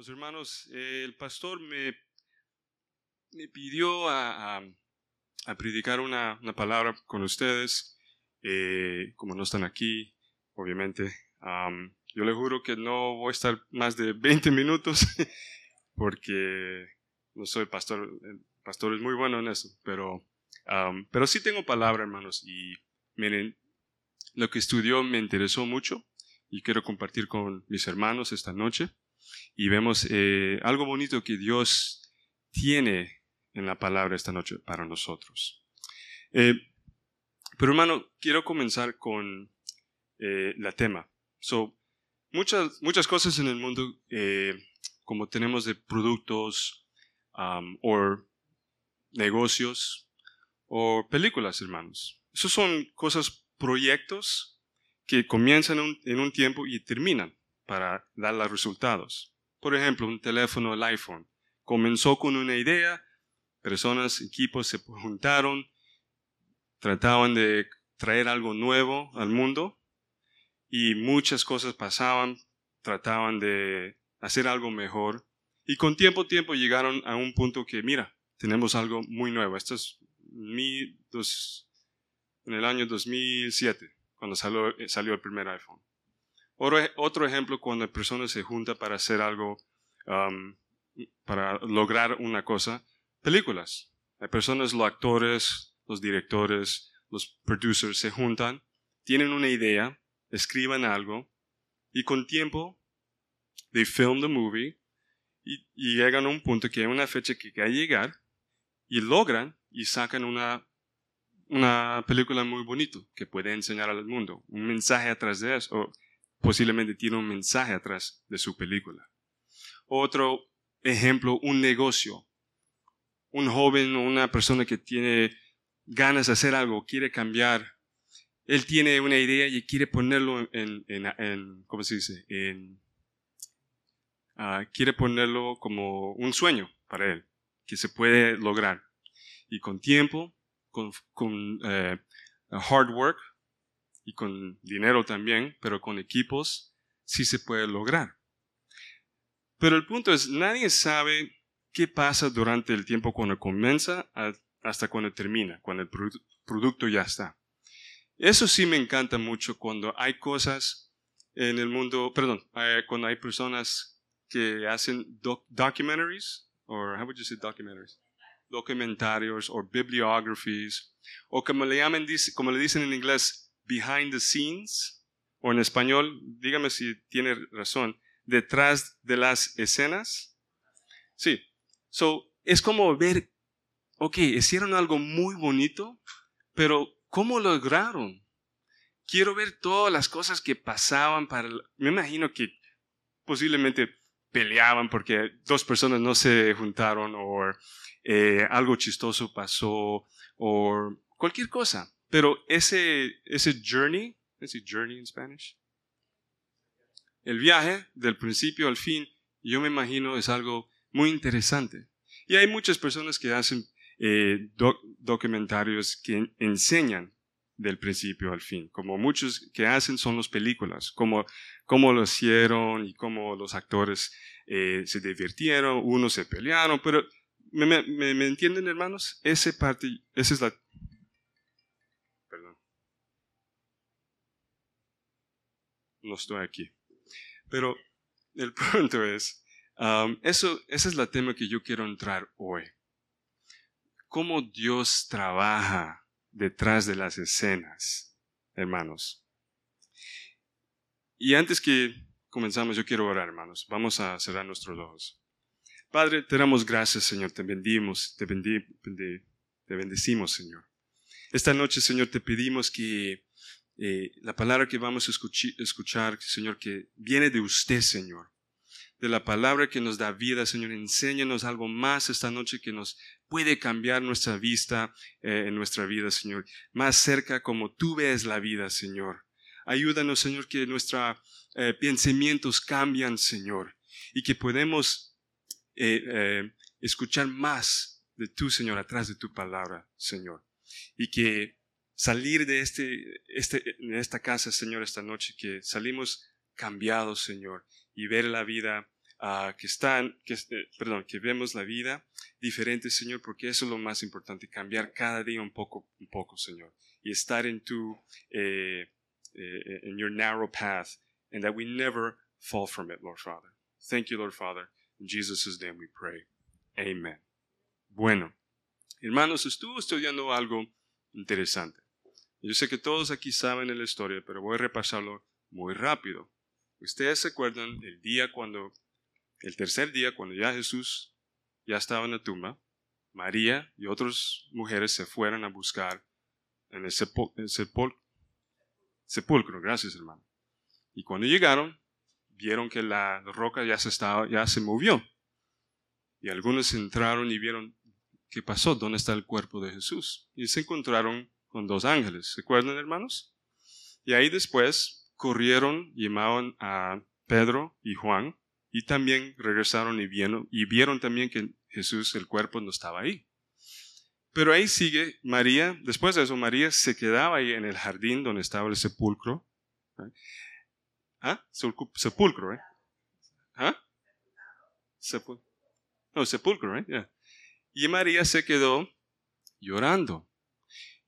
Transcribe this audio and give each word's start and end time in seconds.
Los 0.00 0.08
hermanos, 0.08 0.70
eh, 0.72 1.02
el 1.04 1.14
pastor 1.14 1.60
me, 1.60 1.94
me 3.32 3.48
pidió 3.48 4.08
a, 4.08 4.62
predicar 5.58 6.00
una, 6.00 6.40
palabra 6.56 6.96
con 7.04 7.22
ustedes, 7.22 7.98
eh, 8.42 9.12
como 9.16 9.34
no 9.34 9.42
están 9.42 9.62
aquí, 9.62 10.16
obviamente. 10.54 11.14
yo 12.14 12.24
le 12.24 12.32
juro 12.32 12.62
que 12.62 12.76
no 12.78 13.16
voy 13.16 13.28
a 13.28 13.32
estar 13.32 13.62
más 13.68 13.98
de 13.98 14.14
20 14.14 14.50
minutos, 14.50 15.06
porque 15.94 16.86
no 17.34 17.44
soy 17.44 17.66
pastor, 17.66 18.08
el 18.22 18.40
pastor 18.62 18.94
es 18.94 19.02
muy 19.02 19.12
bueno 19.12 19.40
en 19.40 19.48
eso, 19.48 19.68
pero, 19.82 20.26
pero 21.10 21.26
sí 21.26 21.42
tengo 21.42 21.66
palabra, 21.66 22.04
hermanos, 22.04 22.42
y 22.48 22.72
miren, 23.16 23.54
lo 24.32 24.48
que 24.48 24.60
estudió 24.60 25.02
me 25.02 25.18
interesó 25.18 25.66
mucho 25.66 26.06
y 26.48 26.62
quiero 26.62 26.82
compartir 26.82 27.28
con 27.28 27.66
mis 27.68 27.86
hermanos 27.86 28.32
esta 28.32 28.54
noche 28.54 28.94
y 29.56 29.68
vemos 29.68 30.06
eh, 30.10 30.58
algo 30.62 30.86
bonito 30.86 31.22
que 31.22 31.36
Dios 31.36 32.14
tiene 32.50 33.22
en 33.52 33.66
la 33.66 33.78
palabra 33.78 34.16
esta 34.16 34.32
noche 34.32 34.58
para 34.58 34.86
nosotros. 34.86 35.64
Eh, 36.32 36.54
pero 37.58 37.72
hermano, 37.72 38.10
quiero 38.20 38.44
comenzar 38.44 38.96
con 38.96 39.52
eh, 40.18 40.54
la 40.56 40.72
tema. 40.72 41.10
So, 41.40 41.76
muchas, 42.32 42.82
muchas 42.82 43.06
cosas 43.06 43.38
en 43.38 43.48
el 43.48 43.56
mundo, 43.56 44.00
como 45.04 45.28
tenemos 45.28 45.64
de 45.64 45.74
productos 45.74 46.86
o 47.32 48.18
negocios 49.12 50.08
o 50.68 51.06
películas, 51.10 51.60
hermanos. 51.60 52.22
Esos 52.32 52.52
son 52.52 52.86
cosas, 52.94 53.46
proyectos 53.58 54.58
que 55.06 55.26
comienzan 55.26 55.78
en 56.04 56.20
un 56.20 56.32
tiempo 56.32 56.66
y 56.66 56.80
terminan 56.80 57.36
para 57.70 58.04
dar 58.16 58.34
los 58.34 58.50
resultados. 58.50 59.32
Por 59.60 59.76
ejemplo, 59.76 60.08
un 60.08 60.20
teléfono, 60.20 60.74
el 60.74 60.82
iPhone. 60.82 61.28
Comenzó 61.62 62.18
con 62.18 62.34
una 62.34 62.56
idea, 62.56 63.00
personas, 63.62 64.20
equipos 64.20 64.66
se 64.66 64.78
juntaron, 64.78 65.70
trataban 66.80 67.32
de 67.32 67.68
traer 67.96 68.26
algo 68.26 68.54
nuevo 68.54 69.12
al 69.14 69.28
mundo 69.28 69.80
y 70.68 70.96
muchas 70.96 71.44
cosas 71.44 71.74
pasaban, 71.74 72.38
trataban 72.82 73.38
de 73.38 73.96
hacer 74.18 74.48
algo 74.48 74.72
mejor 74.72 75.24
y 75.64 75.76
con 75.76 75.94
tiempo 75.94 76.26
tiempo 76.26 76.54
llegaron 76.54 77.00
a 77.06 77.14
un 77.14 77.34
punto 77.34 77.66
que, 77.66 77.84
mira, 77.84 78.16
tenemos 78.36 78.74
algo 78.74 79.00
muy 79.06 79.30
nuevo. 79.30 79.56
Esto 79.56 79.76
es 79.76 80.00
mi, 80.32 80.98
dos, 81.12 81.70
en 82.46 82.54
el 82.54 82.64
año 82.64 82.84
2007, 82.86 83.94
cuando 84.16 84.34
salió, 84.34 84.74
salió 84.88 85.14
el 85.14 85.20
primer 85.20 85.46
iPhone. 85.46 85.80
Otro, 86.62 87.26
ejemplo, 87.26 87.58
cuando 87.58 87.90
personas 87.90 88.32
se 88.32 88.42
juntan 88.42 88.76
para 88.76 88.96
hacer 88.96 89.22
algo, 89.22 89.56
um, 90.06 90.54
para 91.24 91.58
lograr 91.60 92.16
una 92.20 92.44
cosa, 92.44 92.84
películas. 93.22 93.94
Hay 94.18 94.28
personas, 94.28 94.74
los 94.74 94.86
actores, 94.86 95.74
los 95.86 96.02
directores, 96.02 96.92
los 97.08 97.40
producers 97.46 97.96
se 97.96 98.10
juntan, 98.10 98.62
tienen 99.04 99.32
una 99.32 99.48
idea, 99.48 99.98
escriban 100.28 100.84
algo, 100.84 101.32
y 101.94 102.04
con 102.04 102.26
tiempo, 102.26 102.78
they 103.72 103.86
film 103.86 104.20
the 104.20 104.28
movie, 104.28 104.78
y, 105.42 105.64
llegan 105.74 106.26
a 106.26 106.28
un 106.28 106.42
punto 106.42 106.68
que 106.68 106.80
hay 106.80 106.86
una 106.86 107.06
fecha 107.06 107.34
que 107.36 107.48
hay 107.48 107.54
que 107.54 107.68
llegar, 107.70 108.12
y 108.86 109.00
logran 109.00 109.56
y 109.70 109.86
sacan 109.86 110.24
una, 110.24 110.68
una 111.48 112.04
película 112.06 112.44
muy 112.44 112.64
bonita 112.64 112.98
que 113.14 113.24
puede 113.24 113.54
enseñar 113.54 113.88
al 113.88 114.04
mundo, 114.04 114.44
un 114.48 114.66
mensaje 114.66 115.08
atrás 115.08 115.40
de 115.40 115.56
eso 115.56 115.90
posiblemente 116.40 116.94
tiene 116.94 117.16
un 117.16 117.28
mensaje 117.28 117.72
atrás 117.72 118.24
de 118.28 118.38
su 118.38 118.56
película. 118.56 119.08
Otro 119.86 120.40
ejemplo, 120.82 121.38
un 121.42 121.60
negocio. 121.60 122.26
Un 123.30 123.48
joven 123.48 123.94
o 123.94 124.02
una 124.02 124.30
persona 124.30 124.64
que 124.64 124.78
tiene 124.78 125.36
ganas 125.86 126.26
de 126.26 126.32
hacer 126.32 126.54
algo, 126.54 126.84
quiere 126.84 127.10
cambiar. 127.10 127.66
Él 128.46 128.66
tiene 128.66 129.00
una 129.00 129.18
idea 129.18 129.46
y 129.46 129.64
quiere 129.66 129.86
ponerlo 129.86 130.48
en, 130.52 130.84
en, 130.88 131.64
¿cómo 131.66 131.84
se 131.84 131.96
dice? 131.96 132.24
En, 132.28 132.80
ah, 134.36 134.64
quiere 134.72 134.92
ponerlo 134.92 135.56
como 135.60 136.12
un 136.14 136.32
sueño 136.32 136.68
para 136.88 137.12
él, 137.12 137.26
que 137.66 137.76
se 137.76 137.88
puede 137.88 138.36
lograr. 138.36 138.82
Y 139.48 139.60
con 139.60 139.80
tiempo, 139.80 140.34
con, 140.70 140.90
con 141.12 141.60
eh, 141.64 141.98
hard 142.50 142.90
work, 142.90 143.18
y 144.04 144.14
con 144.14 144.58
dinero 144.62 145.04
también, 145.04 145.56
pero 145.60 145.80
con 145.80 145.98
equipos 145.98 146.74
sí 147.04 147.24
se 147.24 147.38
puede 147.38 147.66
lograr. 147.66 148.16
Pero 149.58 149.76
el 149.76 149.86
punto 149.86 150.12
es, 150.12 150.28
nadie 150.28 150.70
sabe 150.70 151.36
qué 151.72 151.86
pasa 151.86 152.30
durante 152.30 152.72
el 152.72 152.84
tiempo 152.84 153.12
cuando 153.12 153.38
comienza 153.38 154.10
hasta 154.62 154.88
cuando 154.88 155.12
termina, 155.12 155.60
cuando 155.60 155.82
el 155.82 155.90
producto 156.44 156.88
ya 156.88 157.02
está. 157.02 157.38
Eso 158.16 158.46
sí 158.46 158.66
me 158.66 158.76
encanta 158.76 159.18
mucho 159.18 159.56
cuando 159.56 159.94
hay 159.98 160.18
cosas 160.18 160.92
en 161.34 161.58
el 161.58 161.68
mundo, 161.68 162.12
perdón, 162.14 162.42
cuando 162.86 163.06
hay 163.06 163.16
personas 163.16 163.98
que 164.28 164.66
hacen 164.68 165.18
documentaries, 165.48 166.48
or 166.66 166.98
how 166.98 167.04
would 167.04 167.16
you 167.16 167.24
say 167.24 167.36
documentaries? 167.36 168.00
Documentarios 168.48 169.48
o 169.48 169.62
bibliographies, 169.62 170.94
o 171.28 171.42
como 171.42 171.64
le 171.64 171.76
llaman, 171.76 172.06
como 172.34 172.50
le 172.50 172.58
dicen 172.58 172.82
en 172.82 172.92
inglés, 172.92 173.49
behind 173.70 174.12
the 174.12 174.18
scenes, 174.18 175.06
o 175.38 175.52
en 175.52 175.60
español, 175.60 176.20
dígame 176.40 176.70
si 176.70 177.00
tiene 177.08 177.36
razón, 177.52 177.96
detrás 178.24 178.98
de 179.02 179.16
las 179.16 179.56
escenas. 179.58 180.36
Sí, 181.14 181.40
so, 181.88 182.32
es 182.44 182.60
como 182.60 182.96
ver, 182.96 183.32
ok, 183.98 184.18
hicieron 184.18 184.74
algo 184.74 184.98
muy 184.98 185.36
bonito, 185.36 186.00
pero 186.54 186.88
¿cómo 187.08 187.38
lograron? 187.38 188.26
Quiero 189.06 189.34
ver 189.34 189.58
todas 189.60 189.92
las 189.92 190.08
cosas 190.08 190.40
que 190.40 190.56
pasaban 190.56 191.28
para... 191.28 191.48
Me 191.76 191.88
imagino 191.90 192.32
que 192.32 192.48
posiblemente 193.24 193.88
peleaban 194.32 194.88
porque 194.88 195.30
dos 195.44 195.64
personas 195.64 196.00
no 196.00 196.14
se 196.14 196.54
juntaron 196.54 197.14
o 197.16 197.52
eh, 198.04 198.46
algo 198.50 198.76
chistoso 198.76 199.32
pasó 199.32 200.06
o 200.36 200.96
cualquier 201.16 201.48
cosa. 201.48 201.92
Pero 202.10 202.38
ese, 202.48 203.14
ese 203.24 203.62
journey, 203.64 204.16
ese 204.40 204.62
journey 204.66 204.98
en 204.98 205.06
Spanish, 205.06 205.56
el 207.22 207.38
viaje 207.38 207.86
del 207.94 208.16
principio 208.16 208.68
al 208.68 208.76
fin, 208.76 209.06
yo 209.42 209.60
me 209.60 209.68
imagino 209.68 210.16
es 210.16 210.28
algo 210.28 210.68
muy 210.92 211.10
interesante. 211.10 211.88
Y 212.26 212.36
hay 212.36 212.46
muchas 212.46 212.78
personas 212.78 213.18
que 213.18 213.32
hacen 213.32 213.64
eh, 213.98 214.48
documentarios 214.98 215.96
que 215.96 216.32
enseñan 216.38 217.14
del 217.56 217.78
principio 217.78 218.32
al 218.32 218.40
fin, 218.40 218.68
como 218.70 218.96
muchos 218.96 219.50
que 219.52 219.66
hacen 219.66 219.98
son 219.98 220.16
las 220.16 220.28
películas, 220.28 220.90
como 220.90 221.26
cómo 221.66 221.92
lo 221.92 222.02
hicieron 222.02 222.86
y 222.86 222.94
cómo 222.94 223.36
los 223.36 223.54
actores 223.54 224.12
eh, 224.46 224.82
se 224.86 225.00
divirtieron, 225.00 225.82
unos 225.84 226.14
se 226.14 226.24
pelearon, 226.24 226.80
pero 226.82 227.04
¿me, 227.52 227.66
me, 227.66 227.82
me 228.14 228.26
entienden 228.26 228.66
hermanos? 228.66 229.20
Esa 229.22 229.52
parte, 229.52 229.88
esa 230.14 230.32
es 230.32 230.40
la 230.40 230.54
no 236.02 236.14
estoy 236.14 236.44
aquí. 236.44 236.70
Pero 237.48 237.76
el 238.34 238.52
punto 238.72 239.04
es, 239.04 239.44
um, 239.78 240.18
eso, 240.22 240.60
ese 240.68 240.88
es 240.88 240.94
la 240.94 241.10
tema 241.10 241.34
que 241.34 241.48
yo 241.48 241.62
quiero 241.62 241.84
entrar 241.84 242.28
hoy. 242.36 242.64
Cómo 244.08 244.42
Dios 244.42 245.06
trabaja 245.08 246.04
detrás 246.32 246.86
de 246.86 246.96
las 246.96 247.18
escenas, 247.18 248.16
hermanos. 248.54 249.24
Y 251.18 251.34
antes 251.34 251.60
que 251.60 251.94
comenzamos, 252.28 252.76
yo 252.76 252.84
quiero 252.84 253.06
orar, 253.06 253.28
hermanos. 253.28 253.66
Vamos 253.68 254.00
a 254.00 254.18
cerrar 254.18 254.46
nuestros 254.46 254.78
ojos. 254.78 255.20
Padre, 255.90 256.22
te 256.22 256.38
damos 256.38 256.64
gracias, 256.64 257.04
Señor. 257.04 257.32
Te 257.32 257.42
bendimos, 257.42 258.16
te, 258.16 258.26
te 258.26 259.76
bendecimos, 259.76 260.32
Señor. 260.32 260.64
Esta 261.32 261.52
noche, 261.52 261.80
Señor, 261.80 262.08
te 262.08 262.20
pedimos 262.20 262.70
que 262.70 263.24
eh, 263.82 264.12
la 264.20 264.36
palabra 264.36 264.68
que 264.68 264.76
vamos 264.76 265.08
a 265.08 265.10
escuchar, 265.10 266.18
Señor, 266.20 266.58
que 266.58 266.90
viene 266.96 267.30
de 267.30 267.40
usted, 267.40 267.80
Señor. 267.80 268.30
De 268.98 269.08
la 269.08 269.24
palabra 269.24 269.70
que 269.70 269.80
nos 269.80 269.96
da 269.96 270.12
vida, 270.12 270.44
Señor, 270.44 270.72
enséñanos 270.72 271.44
algo 271.44 271.66
más 271.66 272.10
esta 272.10 272.30
noche 272.30 272.60
que 272.60 272.74
nos 272.74 272.98
puede 273.28 273.58
cambiar 273.58 274.02
nuestra 274.02 274.36
vista 274.36 274.94
eh, 275.22 275.44
en 275.46 275.54
nuestra 275.54 275.86
vida, 275.86 276.10
Señor. 276.10 276.44
Más 276.74 276.96
cerca 276.96 277.42
como 277.42 277.72
tú 277.72 277.94
ves 277.94 278.26
la 278.26 278.38
vida, 278.38 278.68
Señor. 278.68 279.24
Ayúdanos, 279.64 280.20
Señor, 280.20 280.46
que 280.46 280.66
nuestros 280.66 281.16
eh, 281.54 281.72
pensamientos 281.72 282.60
cambian, 282.60 283.16
Señor, 283.16 283.78
y 284.12 284.22
que 284.22 284.34
podemos 284.34 285.16
escuchar 286.82 287.26
más 287.28 288.04
de 288.16 288.28
tú, 288.28 288.50
Señor, 288.50 288.76
atrás 288.76 289.08
de 289.08 289.14
tu 289.14 289.32
palabra, 289.32 289.88
Señor. 289.96 290.44
Y 290.98 291.10
que 291.10 291.59
salir 292.00 292.46
de 292.46 292.60
este, 292.60 293.20
este, 293.28 293.62
esta 293.92 294.20
casa, 294.20 294.50
Señor, 294.50 294.82
esta 294.82 295.02
noche, 295.02 295.34
que 295.36 295.60
salimos 295.60 296.24
cambiados, 296.54 297.22
Señor, 297.22 297.66
y 297.94 298.06
ver 298.06 298.24
la 298.24 298.42
vida 298.42 298.88
ah, 299.18 299.54
que 299.58 299.66
están, 299.66 300.18
que, 300.24 300.32
eh, 300.32 300.70
perdón, 300.78 301.04
que 301.06 301.18
vemos 301.18 301.54
la 301.54 301.62
vida 301.62 302.06
diferente, 302.40 302.88
Señor, 302.88 303.20
porque 303.20 303.50
eso 303.50 303.66
es 303.66 303.70
lo 303.70 303.76
más 303.76 304.02
importante, 304.02 304.48
cambiar 304.48 304.94
cada 304.94 305.22
día 305.22 305.42
un 305.42 305.52
poco, 305.52 305.90
un 305.98 306.08
poco, 306.08 306.38
Señor, 306.38 306.72
y 307.02 307.10
estar 307.10 307.44
en 307.44 307.60
tu, 307.60 308.02
eh, 308.30 308.90
eh, 309.34 309.80
en 309.82 309.98
your 309.98 310.10
narrow 310.10 310.50
path, 310.50 310.88
and 311.32 311.42
that 311.42 311.54
we 311.54 311.66
never 311.66 312.16
fall 312.38 312.66
from 312.66 312.90
it, 312.90 313.02
Lord 313.02 313.18
Father. 313.18 313.50
Thank 313.90 314.06
you, 314.06 314.16
Lord 314.16 314.32
Father. 314.32 314.70
In 315.00 315.06
Jesus' 315.06 315.60
name 315.60 315.76
we 315.78 315.86
pray. 315.86 316.24
Amen. 316.78 317.18
Bueno, 317.90 318.32
hermanos, 319.02 319.44
estuvo 319.44 319.78
estudiando 319.78 320.32
algo 320.32 320.64
interesante. 321.12 321.89
Yo 322.42 322.54
sé 322.54 322.68
que 322.68 322.78
todos 322.78 323.10
aquí 323.10 323.32
saben 323.32 323.76
la 323.76 323.84
historia, 323.84 324.22
pero 324.26 324.40
voy 324.40 324.54
a 324.54 324.58
repasarlo 324.58 325.22
muy 325.50 325.74
rápido. 325.74 326.30
Ustedes 326.80 327.18
se 327.18 327.28
acuerdan 327.28 327.82
el 327.82 328.00
día 328.00 328.32
cuando, 328.32 328.72
el 329.40 329.56
tercer 329.56 329.92
día, 329.92 330.14
cuando 330.14 330.34
ya 330.34 330.52
Jesús 330.52 331.12
ya 331.66 331.76
estaba 331.76 332.06
en 332.06 332.12
la 332.12 332.22
tumba, 332.22 332.58
María 333.12 333.72
y 333.76 333.86
otras 333.86 334.46
mujeres 334.52 334.92
se 334.92 335.04
fueron 335.04 335.44
a 335.44 335.48
buscar 335.48 336.02
en 336.70 336.84
el, 336.84 336.92
sepulcro. 336.92 337.96
Gracias, 339.60 339.94
hermano. 339.94 340.22
Y 340.94 341.04
cuando 341.04 341.26
llegaron, 341.26 341.78
vieron 342.30 342.70
que 342.70 342.82
la 342.82 343.20
roca 343.20 343.64
ya 343.64 343.76
se, 343.78 343.90
estaba, 343.90 344.28
ya 344.28 344.46
se 344.46 344.60
movió. 344.60 345.02
Y 346.22 346.30
algunos 346.30 346.72
entraron 346.72 347.30
y 347.30 347.38
vieron 347.38 347.74
qué 348.30 348.42
pasó, 348.42 348.74
dónde 348.74 348.96
está 348.96 349.12
el 349.12 349.26
cuerpo 349.26 349.60
de 349.60 349.72
Jesús. 349.72 350.30
Y 350.34 350.46
se 350.46 350.60
encontraron 350.60 351.30
con 351.50 351.66
dos 351.66 351.84
ángeles. 351.84 352.32
¿Se 352.34 352.40
acuerdan, 352.40 352.76
hermanos? 352.76 353.34
Y 354.04 354.14
ahí 354.14 354.30
después 354.30 355.12
corrieron, 355.16 355.92
llamaron 355.94 356.56
a 356.58 357.02
Pedro 357.26 357.76
y 357.82 357.94
Juan 357.94 358.36
y 358.72 358.86
también 358.86 359.34
regresaron 359.36 360.00
y 360.00 360.06
vieron, 360.06 361.00
también 361.00 361.28
que 361.28 361.50
Jesús, 361.68 362.14
el 362.14 362.26
cuerpo, 362.26 362.60
no 362.60 362.70
estaba 362.70 363.00
ahí. 363.00 363.26
Pero 364.32 364.52
ahí 364.52 364.68
sigue 364.68 365.18
María, 365.22 365.76
después 365.82 366.14
de 366.14 366.22
eso 366.22 366.36
María 366.36 366.70
se 366.70 366.96
quedaba 366.96 367.38
ahí 367.38 367.52
en 367.52 367.64
el 367.64 367.76
jardín 367.76 368.22
donde 368.22 368.40
estaba 368.40 368.68
el 368.68 368.76
sepulcro. 368.76 369.46
¿Ah? 371.20 371.44
Sepulcro, 371.50 372.54
¿eh? 372.54 372.60
¿Ah? 373.56 373.76
Sepulcro. 374.98 375.44
No, 376.14 376.24
sepulcro, 376.24 376.78
¿eh? 376.78 377.08
Y 377.74 377.88
María 377.88 378.24
se 378.24 378.44
quedó 378.44 378.88
llorando. 379.60 380.29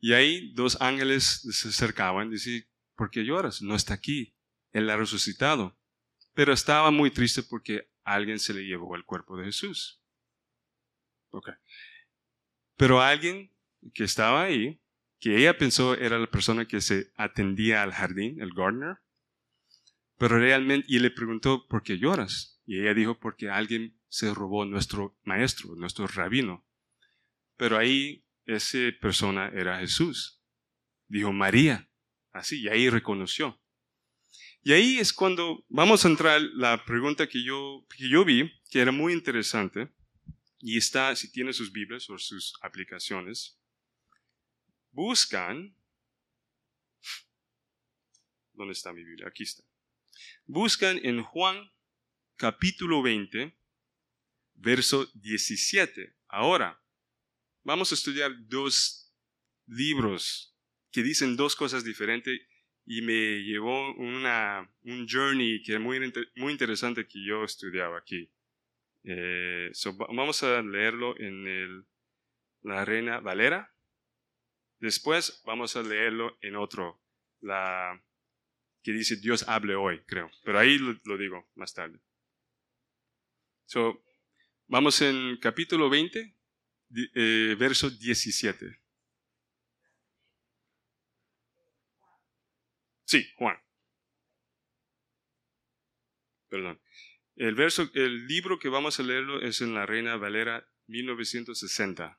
Y 0.03 0.15
ahí 0.15 0.53
dos 0.53 0.77
ángeles 0.81 1.47
se 1.53 1.69
acercaban 1.69 2.29
decían, 2.29 2.67
¿por 2.97 3.09
qué 3.09 3.25
lloras? 3.25 3.63
No 3.63 3.77
está 3.77 3.95
aquí, 3.95 4.35
Él 4.73 4.91
ha 4.91 4.97
resucitado. 4.97 5.79
Pero 6.35 6.53
estaba 6.53 6.91
muy 6.91 7.13
triste 7.13 7.45
porque 7.45 7.89
alguien 8.03 8.41
se 8.41 8.53
le 8.53 8.65
llevó 8.65 8.97
el 8.97 9.05
cuerpo 9.05 9.37
de 9.37 9.45
Jesús. 9.45 10.03
Okay. 11.31 11.55
Pero 12.77 13.01
alguien 13.01 13.53
que 13.95 14.03
estaba 14.03 14.43
ahí, 14.43 14.83
que 15.21 15.37
ella 15.37 15.57
pensó 15.57 15.95
era 15.95 16.19
la 16.19 16.27
persona 16.27 16.67
que 16.67 16.81
se 16.81 17.13
atendía 17.15 17.85
al 17.85 17.93
jardín, 17.93 18.43
el 18.43 18.53
gardener, 18.53 18.99
pero 20.19 20.37
realmente, 20.37 20.85
y 20.89 20.99
le 20.99 21.13
preguntó, 21.13 21.69
¿por 21.69 21.85
qué 21.85 21.97
lloras? 21.97 22.61
Y 22.67 22.81
ella 22.81 22.93
dijo, 22.93 23.21
porque 23.21 23.51
alguien 23.51 23.97
se 24.09 24.35
robó 24.35 24.65
nuestro 24.65 25.17
maestro, 25.23 25.77
nuestro 25.77 26.09
rabino. 26.09 26.67
Pero 27.57 27.79
ahí 27.79 28.22
esa 28.47 28.79
persona 29.01 29.49
era 29.55 29.79
Jesús. 29.79 30.41
Dijo 31.09 31.33
María, 31.33 31.89
así, 32.33 32.63
y 32.63 32.69
ahí 32.69 32.89
reconoció. 32.89 33.61
Y 34.63 34.73
ahí 34.73 34.99
es 34.99 35.13
cuando 35.13 35.65
vamos 35.69 36.05
a 36.05 36.09
entrar 36.09 36.41
la 36.41 36.85
pregunta 36.85 37.29
que 37.29 37.43
yo, 37.43 37.85
que 37.97 38.09
yo 38.09 38.25
vi, 38.25 38.53
que 38.71 38.81
era 38.81 38.93
muy 38.93 39.13
interesante, 39.13 39.91
y 40.61 40.79
está, 40.79 41.15
si 41.17 41.31
tiene 41.31 41.53
sus 41.53 41.73
Biblias 41.73 42.09
o 42.09 42.19
sus 42.19 42.55
aplicaciones, 42.63 43.59
buscan, 44.93 45.77
¿dónde 48.53 48.73
está 48.73 48.93
mi 48.93 49.03
Biblia? 49.03 49.27
Aquí 49.27 49.43
está. 49.43 49.65
Buscan 50.47 51.01
en 51.03 51.23
Juan 51.23 51.73
capítulo 52.37 53.03
20, 53.03 53.57
verso 54.55 55.07
17. 55.15 56.15
Ahora, 56.29 56.82
vamos 57.63 57.93
a 57.93 57.95
estudiar 57.95 58.33
dos 58.49 59.13
libros 59.67 60.57
que 60.91 61.03
dicen 61.03 61.37
dos 61.37 61.57
cosas 61.57 61.85
diferentes 61.85 62.41
y 62.85 63.03
me 63.03 63.43
llevó 63.43 63.95
una, 63.95 64.71
un 64.83 65.07
journey 65.09 65.63
que 65.63 65.75
es 65.75 65.81
muy, 65.81 65.99
muy 66.37 66.53
interesante 66.53 67.07
que 67.07 67.25
yo 67.25 67.45
estudiaba 67.45 67.99
aquí. 67.99 68.31
Eh, 69.05 69.71
vamos 70.09 70.43
a 70.43 70.63
leerlo 70.63 71.19
en 71.19 71.47
el, 71.47 71.85
la 72.63 72.85
Reina 72.85 73.21
Valera. 73.21 73.73
Después 74.79 75.43
vamos 75.45 75.77
a 75.77 75.83
leerlo 75.83 76.37
en 76.41 76.57
otro, 76.57 77.01
la 77.41 78.03
que 78.83 78.93
dice 78.93 79.17
Dios 79.17 79.49
hable 79.49 79.75
hoy, 79.75 80.01
creo. 80.07 80.31
Pero 80.45 80.59
ahí 80.59 80.79
lo, 80.79 81.17
digo 81.17 81.49
más 81.55 81.73
tarde. 81.73 82.01
So, 83.67 84.05
vamos 84.67 85.01
en 85.03 85.39
capítulo 85.39 85.89
20, 85.89 86.37
eh, 87.15 87.57
verso 87.59 87.91
17. 87.91 88.81
Sí, 93.05 93.31
Juan. 93.37 93.57
Perdón. 96.49 96.81
El, 97.37 97.55
verso, 97.55 97.91
el 97.95 98.27
libro 98.27 98.59
que 98.59 98.69
vamos 98.69 99.01
a 99.01 99.03
leerlo 99.03 99.41
es 99.43 99.61
en 99.61 99.75
la 99.75 99.87
Reina 99.87 100.17
Valera 100.17 100.69
1960. 100.87 102.19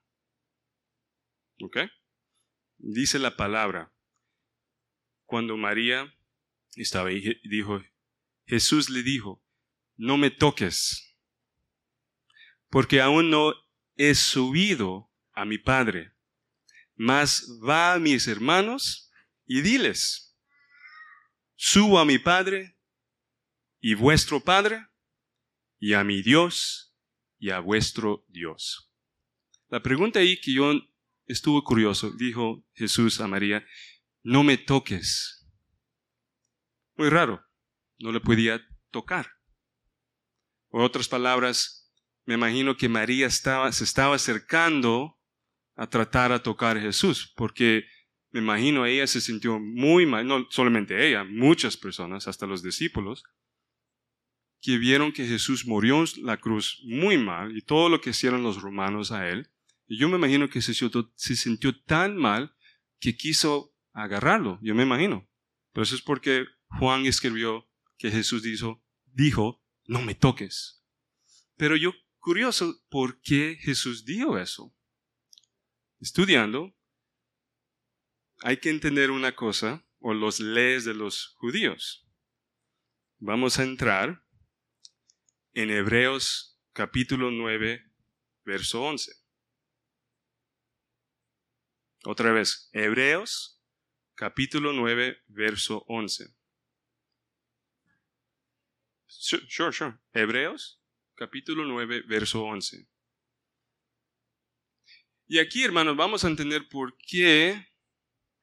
¿Ok? 1.61 1.77
Dice 2.77 3.19
la 3.19 3.35
palabra. 3.35 3.93
Cuando 5.25 5.57
María 5.57 6.13
estaba 6.75 7.09
ahí, 7.09 7.39
dijo, 7.43 7.83
Jesús 8.45 8.89
le 8.89 9.03
dijo, 9.03 9.43
no 9.95 10.17
me 10.17 10.31
toques, 10.31 11.17
porque 12.69 13.01
aún 13.01 13.29
no 13.29 13.53
he 13.95 14.15
subido 14.15 15.11
a 15.33 15.45
mi 15.45 15.57
Padre, 15.57 16.13
mas 16.95 17.47
va 17.67 17.93
a 17.93 17.99
mis 17.99 18.27
hermanos 18.27 19.11
y 19.45 19.61
diles, 19.61 20.37
subo 21.55 21.99
a 21.99 22.05
mi 22.05 22.19
Padre 22.19 22.77
y 23.79 23.95
vuestro 23.95 24.39
Padre, 24.39 24.87
y 25.79 25.95
a 25.95 26.03
mi 26.05 26.21
Dios 26.21 26.95
y 27.37 27.49
a 27.49 27.59
vuestro 27.59 28.25
Dios. 28.29 28.89
La 29.67 29.83
pregunta 29.83 30.19
ahí 30.19 30.39
que 30.39 30.53
yo 30.53 30.71
estuve 31.25 31.61
curioso, 31.61 32.11
dijo 32.11 32.65
Jesús 32.73 33.19
a 33.19 33.27
María, 33.27 33.65
no 34.21 34.43
me 34.43 34.57
toques. 34.57 35.45
Muy 36.95 37.09
raro, 37.09 37.45
no 37.99 38.13
le 38.13 38.21
podía 38.21 38.65
tocar. 38.91 39.29
En 40.71 40.81
otras 40.81 41.09
palabras, 41.09 41.82
me 42.25 42.35
imagino 42.35 42.77
que 42.77 42.89
María 42.89 43.27
estaba, 43.27 43.71
se 43.71 43.83
estaba 43.83 44.15
acercando 44.15 45.19
a 45.75 45.87
tratar 45.87 46.31
a 46.31 46.41
tocar 46.43 46.77
a 46.77 46.81
Jesús, 46.81 47.33
porque 47.35 47.85
me 48.31 48.39
imagino 48.39 48.85
ella 48.85 49.07
se 49.07 49.21
sintió 49.21 49.59
muy 49.59 50.05
mal, 50.05 50.25
no 50.25 50.47
solamente 50.49 51.07
ella, 51.07 51.23
muchas 51.23 51.77
personas, 51.77 52.27
hasta 52.27 52.45
los 52.45 52.63
discípulos, 52.63 53.23
que 54.61 54.77
vieron 54.77 55.11
que 55.11 55.27
Jesús 55.27 55.65
murió 55.65 55.99
en 55.99 56.25
la 56.25 56.37
cruz 56.37 56.81
muy 56.85 57.17
mal 57.17 57.55
y 57.55 57.61
todo 57.61 57.89
lo 57.89 57.99
que 57.99 58.11
hicieron 58.11 58.43
los 58.43 58.61
romanos 58.61 59.11
a 59.11 59.27
él. 59.27 59.49
Y 59.87 59.97
yo 59.97 60.07
me 60.07 60.15
imagino 60.15 60.49
que 60.49 60.61
se 60.61 60.73
sintió, 60.73 61.11
se 61.15 61.35
sintió 61.35 61.77
tan 61.81 62.15
mal 62.15 62.55
que 62.99 63.17
quiso 63.17 63.75
agarrarlo, 63.91 64.59
yo 64.61 64.73
me 64.73 64.83
imagino. 64.83 65.29
Pero 65.73 65.83
eso 65.83 65.95
es 65.95 66.01
porque 66.01 66.45
Juan 66.79 67.05
escribió 67.05 67.67
que 67.97 68.09
Jesús 68.09 68.41
dijo, 68.41 68.81
dijo, 69.11 69.61
no 69.85 70.01
me 70.01 70.15
toques. 70.15 70.83
Pero 71.57 71.75
yo 71.75 71.91
Curioso, 72.23 72.81
¿por 72.87 73.19
qué 73.19 73.57
Jesús 73.59 74.05
dijo 74.05 74.37
eso? 74.37 74.73
Estudiando, 75.99 76.73
hay 78.43 78.61
que 78.61 78.69
entender 78.69 79.11
una 79.11 79.35
cosa, 79.35 79.85
o 79.99 80.13
los 80.13 80.39
leyes 80.39 80.85
de 80.85 80.93
los 80.93 81.33
judíos. 81.35 82.07
Vamos 83.17 83.59
a 83.59 83.63
entrar 83.63 84.23
en 85.51 85.69
Hebreos 85.69 86.57
capítulo 86.71 87.29
9, 87.29 87.91
verso 88.45 88.83
11. 88.83 89.11
Otra 92.05 92.31
vez, 92.31 92.69
Hebreos 92.71 93.61
capítulo 94.15 94.71
9, 94.71 95.23
verso 95.27 95.83
11. 95.89 96.33
Sure, 99.07 99.73
sure. 99.73 99.99
Hebreos 100.13 100.82
capítulo 101.23 101.63
9, 101.63 102.03
verso 102.05 102.43
11. 102.43 102.85
Y 105.25 105.39
aquí, 105.39 105.63
hermanos, 105.63 105.95
vamos 105.95 106.25
a 106.25 106.27
entender 106.27 106.67
por 106.67 106.97
qué, 106.97 107.65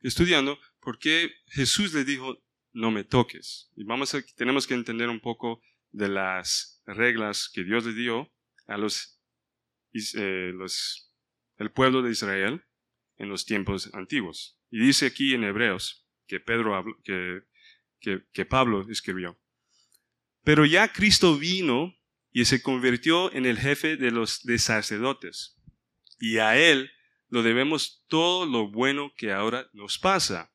estudiando, 0.01 0.59
por 0.81 0.99
qué 0.99 1.31
Jesús 1.49 1.93
le 1.93 2.05
dijo, 2.05 2.43
no 2.73 2.91
me 2.91 3.05
toques. 3.05 3.71
Y 3.77 3.85
vamos 3.85 4.15
a, 4.15 4.23
tenemos 4.35 4.67
que 4.67 4.73
entender 4.73 5.11
un 5.11 5.21
poco 5.21 5.61
de 5.91 6.09
las 6.09 6.83
reglas 6.87 7.51
que 7.53 7.65
Dios 7.65 7.85
le 7.85 7.93
dio 7.93 8.33
a 8.67 8.79
los, 8.79 9.21
eh, 9.93 10.55
el 11.59 11.73
pueblo 11.73 12.01
de 12.01 12.13
Israel 12.13 12.65
en 13.19 13.29
los 13.29 13.45
tiempos 13.45 13.93
antiguos. 13.93 14.59
Y 14.71 14.79
dice 14.79 15.05
aquí 15.05 15.35
en 15.35 15.45
Hebreos 15.45 16.09
que, 16.27 16.41
Pedro 16.41 16.83
que, 17.05 17.43
que 18.33 18.47
Pablo 18.47 18.87
escribió. 18.89 19.39
Pero 20.45 20.65
ya 20.65 20.91
Cristo 20.91 21.37
vino 21.37 22.00
y 22.33 22.45
se 22.45 22.63
convirtió 22.63 23.33
en 23.33 23.47
el 23.47 23.59
jefe 23.59 23.97
de 23.97 24.11
los 24.11 24.43
sacerdotes. 24.59 25.57
Y 26.19 26.39
a 26.39 26.57
él 26.57 26.91
lo 27.29 27.43
debemos 27.43 28.05
todo 28.09 28.47
lo 28.47 28.71
bueno 28.71 29.13
que 29.17 29.33
ahora 29.33 29.69
nos 29.73 29.99
pasa. 29.99 30.53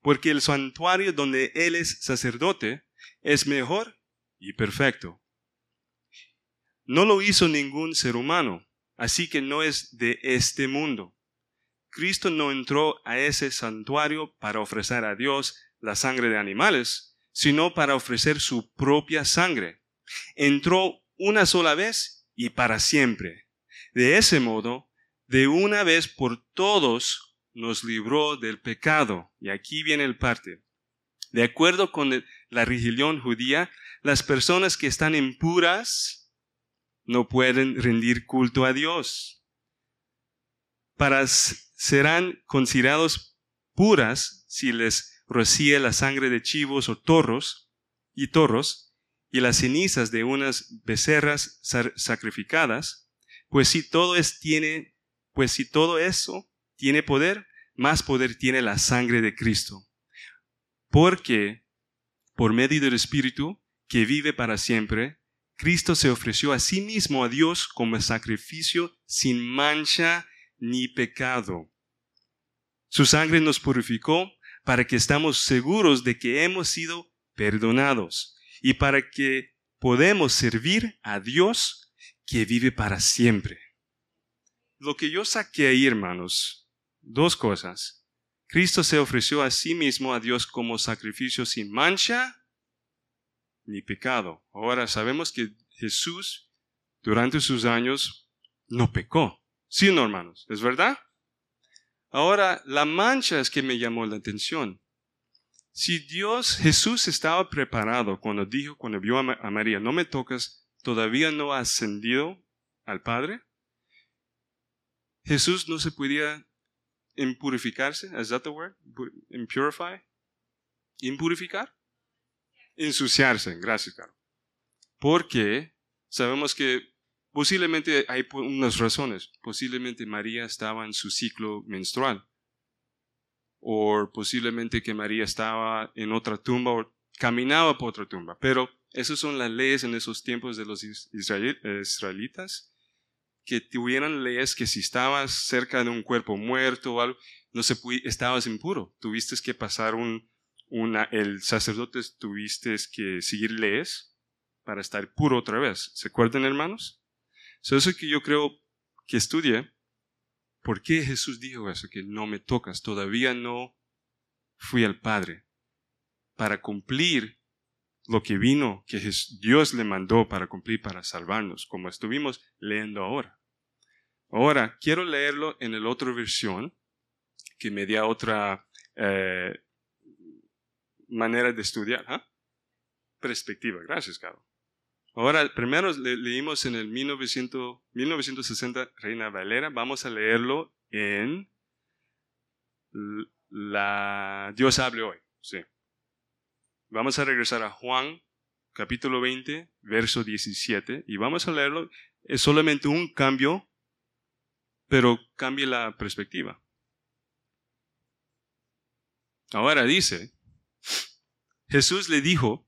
Porque 0.00 0.30
el 0.30 0.40
santuario 0.40 1.12
donde 1.12 1.52
él 1.54 1.74
es 1.74 2.00
sacerdote 2.02 2.84
es 3.20 3.46
mejor 3.46 3.98
y 4.38 4.52
perfecto. 4.54 5.22
No 6.84 7.04
lo 7.04 7.22
hizo 7.22 7.46
ningún 7.46 7.94
ser 7.94 8.16
humano, 8.16 8.66
así 8.96 9.28
que 9.28 9.40
no 9.40 9.62
es 9.62 9.96
de 9.96 10.18
este 10.22 10.66
mundo. 10.66 11.16
Cristo 11.90 12.30
no 12.30 12.50
entró 12.50 13.06
a 13.06 13.18
ese 13.18 13.50
santuario 13.50 14.34
para 14.38 14.60
ofrecer 14.60 15.04
a 15.04 15.14
Dios 15.14 15.56
la 15.78 15.94
sangre 15.94 16.28
de 16.28 16.38
animales, 16.38 17.16
sino 17.32 17.74
para 17.74 17.94
ofrecer 17.94 18.40
su 18.40 18.72
propia 18.72 19.24
sangre. 19.24 19.81
Entró 20.34 21.02
una 21.16 21.46
sola 21.46 21.74
vez 21.74 22.26
y 22.34 22.50
para 22.50 22.80
siempre. 22.80 23.48
De 23.94 24.16
ese 24.18 24.40
modo, 24.40 24.90
de 25.26 25.48
una 25.48 25.82
vez 25.82 26.08
por 26.08 26.44
todos 26.54 27.38
nos 27.54 27.84
libró 27.84 28.36
del 28.36 28.60
pecado. 28.60 29.32
Y 29.40 29.50
aquí 29.50 29.82
viene 29.82 30.04
el 30.04 30.18
parte. 30.18 30.62
De 31.30 31.42
acuerdo 31.42 31.92
con 31.92 32.24
la 32.50 32.64
religión 32.64 33.20
judía, 33.20 33.70
las 34.02 34.22
personas 34.22 34.76
que 34.76 34.86
están 34.86 35.14
impuras 35.14 36.32
no 37.04 37.28
pueden 37.28 37.80
rendir 37.80 38.26
culto 38.26 38.64
a 38.64 38.72
Dios. 38.72 39.44
Para 40.96 41.26
serán 41.26 42.42
considerados 42.46 43.38
puras 43.74 44.44
si 44.48 44.72
les 44.72 45.24
rocía 45.26 45.80
la 45.80 45.92
sangre 45.92 46.28
de 46.30 46.42
chivos 46.42 46.88
o 46.88 46.98
torros 46.98 47.70
y 48.14 48.28
torros 48.28 48.91
y 49.32 49.40
las 49.40 49.56
cenizas 49.56 50.10
de 50.10 50.24
unas 50.24 50.82
becerras 50.84 51.58
sacrificadas, 51.96 53.10
pues 53.48 53.68
si 53.68 53.82
todo 53.82 54.14
es 54.14 54.38
tiene, 54.38 54.94
pues 55.32 55.52
si 55.52 55.68
todo 55.68 55.98
eso 55.98 56.50
tiene 56.76 57.02
poder, 57.02 57.46
más 57.74 58.02
poder 58.02 58.36
tiene 58.36 58.60
la 58.60 58.76
sangre 58.76 59.22
de 59.22 59.34
Cristo. 59.34 59.88
Porque 60.90 61.64
por 62.36 62.52
medio 62.52 62.78
del 62.82 62.92
Espíritu 62.92 63.58
que 63.88 64.04
vive 64.04 64.34
para 64.34 64.58
siempre, 64.58 65.18
Cristo 65.56 65.94
se 65.94 66.10
ofreció 66.10 66.52
a 66.52 66.58
sí 66.58 66.82
mismo 66.82 67.24
a 67.24 67.30
Dios 67.30 67.68
como 67.68 67.98
sacrificio 68.02 68.94
sin 69.06 69.40
mancha 69.42 70.26
ni 70.58 70.88
pecado. 70.88 71.72
Su 72.88 73.06
sangre 73.06 73.40
nos 73.40 73.60
purificó 73.60 74.30
para 74.64 74.86
que 74.86 74.96
estamos 74.96 75.38
seguros 75.38 76.04
de 76.04 76.18
que 76.18 76.44
hemos 76.44 76.68
sido 76.68 77.10
perdonados 77.34 78.36
y 78.62 78.74
para 78.74 79.10
que 79.10 79.54
podamos 79.78 80.32
servir 80.32 80.98
a 81.02 81.20
Dios 81.20 81.92
que 82.24 82.44
vive 82.44 82.70
para 82.72 83.00
siempre. 83.00 83.58
Lo 84.78 84.96
que 84.96 85.10
yo 85.10 85.24
saqué 85.24 85.66
ahí, 85.66 85.86
hermanos, 85.86 86.70
dos 87.00 87.36
cosas. 87.36 88.06
Cristo 88.46 88.84
se 88.84 88.98
ofreció 88.98 89.42
a 89.42 89.50
sí 89.50 89.74
mismo 89.74 90.14
a 90.14 90.20
Dios 90.20 90.46
como 90.46 90.78
sacrificio 90.78 91.44
sin 91.44 91.72
mancha 91.72 92.36
ni 93.64 93.82
pecado. 93.82 94.44
Ahora 94.52 94.86
sabemos 94.86 95.32
que 95.32 95.48
Jesús 95.70 96.50
durante 97.02 97.40
sus 97.40 97.64
años 97.64 98.30
no 98.68 98.92
pecó. 98.92 99.42
Sí, 99.68 99.92
no, 99.92 100.02
hermanos, 100.02 100.46
¿es 100.48 100.60
verdad? 100.60 100.98
Ahora, 102.10 102.62
la 102.66 102.84
mancha 102.84 103.40
es 103.40 103.50
que 103.50 103.62
me 103.62 103.78
llamó 103.78 104.04
la 104.04 104.16
atención. 104.16 104.81
Si 105.72 106.00
Dios, 106.00 106.58
Jesús 106.58 107.08
estaba 107.08 107.48
preparado 107.48 108.20
cuando 108.20 108.44
dijo, 108.44 108.76
cuando 108.76 109.00
vio 109.00 109.18
a, 109.18 109.50
María, 109.50 109.80
no 109.80 109.92
me 109.92 110.04
tocas, 110.04 110.68
todavía 110.82 111.30
no 111.30 111.54
ha 111.54 111.60
ascendido 111.60 112.44
al 112.84 113.02
Padre, 113.02 113.40
Jesús 115.24 115.68
no 115.68 115.78
se 115.78 115.90
podía 115.90 116.46
impurificarse, 117.14 118.10
¿is 118.20 118.28
that 118.28 118.42
the 118.42 118.50
word? 118.50 118.74
Impurify? 119.30 120.02
¿Impurificar? 121.00 121.74
Ensuciarse, 122.76 123.58
gracias, 123.58 123.94
Carlos. 123.94 124.16
Porque 124.98 125.74
sabemos 126.08 126.54
que 126.54 126.82
posiblemente 127.30 128.04
hay 128.08 128.26
unas 128.32 128.76
razones. 128.78 129.30
Posiblemente 129.42 130.04
María 130.04 130.44
estaba 130.44 130.84
en 130.84 130.92
su 130.92 131.10
ciclo 131.10 131.62
menstrual 131.66 132.26
o 133.64 134.10
posiblemente 134.12 134.82
que 134.82 134.92
María 134.92 135.22
estaba 135.22 135.92
en 135.94 136.12
otra 136.12 136.36
tumba 136.36 136.72
o 136.72 136.92
caminaba 137.16 137.78
por 137.78 137.90
otra 137.90 138.06
tumba. 138.06 138.36
Pero 138.40 138.68
esas 138.92 139.20
son 139.20 139.38
las 139.38 139.50
leyes 139.50 139.84
en 139.84 139.94
esos 139.94 140.24
tiempos 140.24 140.56
de 140.56 140.64
los 140.64 140.82
israelitas, 140.82 142.74
que 143.44 143.60
tuvieran 143.60 144.24
leyes 144.24 144.54
que 144.56 144.66
si 144.66 144.80
estabas 144.80 145.32
cerca 145.32 145.82
de 145.84 145.90
un 145.90 146.02
cuerpo 146.02 146.36
muerto 146.36 146.94
o 146.94 147.00
algo, 147.00 147.16
no 147.52 147.62
se 147.62 147.76
estabas 148.04 148.46
impuro. 148.46 148.94
Tuviste 148.98 149.36
que 149.42 149.54
pasar 149.54 149.94
un, 149.94 150.28
el 151.12 151.40
sacerdote 151.42 152.00
tuviste 152.18 152.74
que 152.92 153.22
seguir 153.22 153.52
leyes 153.52 154.16
para 154.64 154.80
estar 154.80 155.12
puro 155.14 155.38
otra 155.38 155.60
vez. 155.60 155.92
¿Se 155.94 156.08
acuerdan, 156.08 156.44
hermanos? 156.44 157.00
eso 157.62 157.76
es 157.76 157.96
que 157.96 158.08
yo 158.08 158.22
creo 158.22 158.60
que 159.06 159.16
estudie 159.16 159.72
¿Por 160.62 160.82
qué 160.82 161.02
Jesús 161.02 161.40
dijo 161.40 161.70
eso? 161.70 161.88
Que 161.90 162.04
no 162.04 162.26
me 162.26 162.38
tocas, 162.38 162.82
todavía 162.82 163.34
no 163.34 163.76
fui 164.56 164.84
al 164.84 165.00
Padre. 165.00 165.44
Para 166.36 166.60
cumplir 166.60 167.40
lo 168.06 168.22
que 168.22 168.38
vino, 168.38 168.84
que 168.86 169.00
Dios 169.40 169.74
le 169.74 169.84
mandó 169.84 170.28
para 170.28 170.46
cumplir, 170.46 170.80
para 170.80 171.02
salvarnos, 171.02 171.66
como 171.66 171.88
estuvimos 171.88 172.44
leyendo 172.58 173.02
ahora. 173.02 173.38
Ahora, 174.30 174.78
quiero 174.80 175.04
leerlo 175.04 175.56
en 175.60 175.72
la 175.72 175.88
otra 175.88 176.12
versión, 176.12 176.74
que 177.58 177.70
me 177.70 177.86
da 177.86 178.06
otra 178.06 178.66
eh, 178.96 179.62
manera 181.08 181.52
de 181.52 181.62
estudiar. 181.62 182.04
¿ah? 182.08 182.26
Perspectiva. 183.20 183.80
Gracias, 183.86 184.18
Carlos. 184.18 184.42
Ahora, 185.14 185.52
primero 185.54 185.92
leímos 185.92 186.64
en 186.64 186.74
el 186.74 186.88
1960 186.88 188.92
Reina 188.96 189.28
Valera. 189.28 189.68
Vamos 189.68 190.06
a 190.06 190.10
leerlo 190.10 190.74
en 190.90 191.50
la 193.50 194.54
Dios 194.56 194.78
hable 194.78 195.02
hoy. 195.02 195.18
Sí. 195.42 195.58
Vamos 196.88 197.18
a 197.18 197.26
regresar 197.26 197.62
a 197.62 197.68
Juan 197.70 198.22
capítulo 198.72 199.20
20, 199.20 199.70
verso 199.82 200.24
17, 200.24 201.04
y 201.06 201.18
vamos 201.18 201.46
a 201.46 201.52
leerlo. 201.52 201.90
Es 202.24 202.40
solamente 202.40 202.88
un 202.88 203.12
cambio, 203.12 203.68
pero 204.88 205.18
cambia 205.36 205.66
la 205.66 205.94
perspectiva. 205.98 206.62
Ahora 209.52 209.84
dice, 209.84 210.32
Jesús 211.68 212.08
le 212.08 212.22
dijo, 212.22 212.66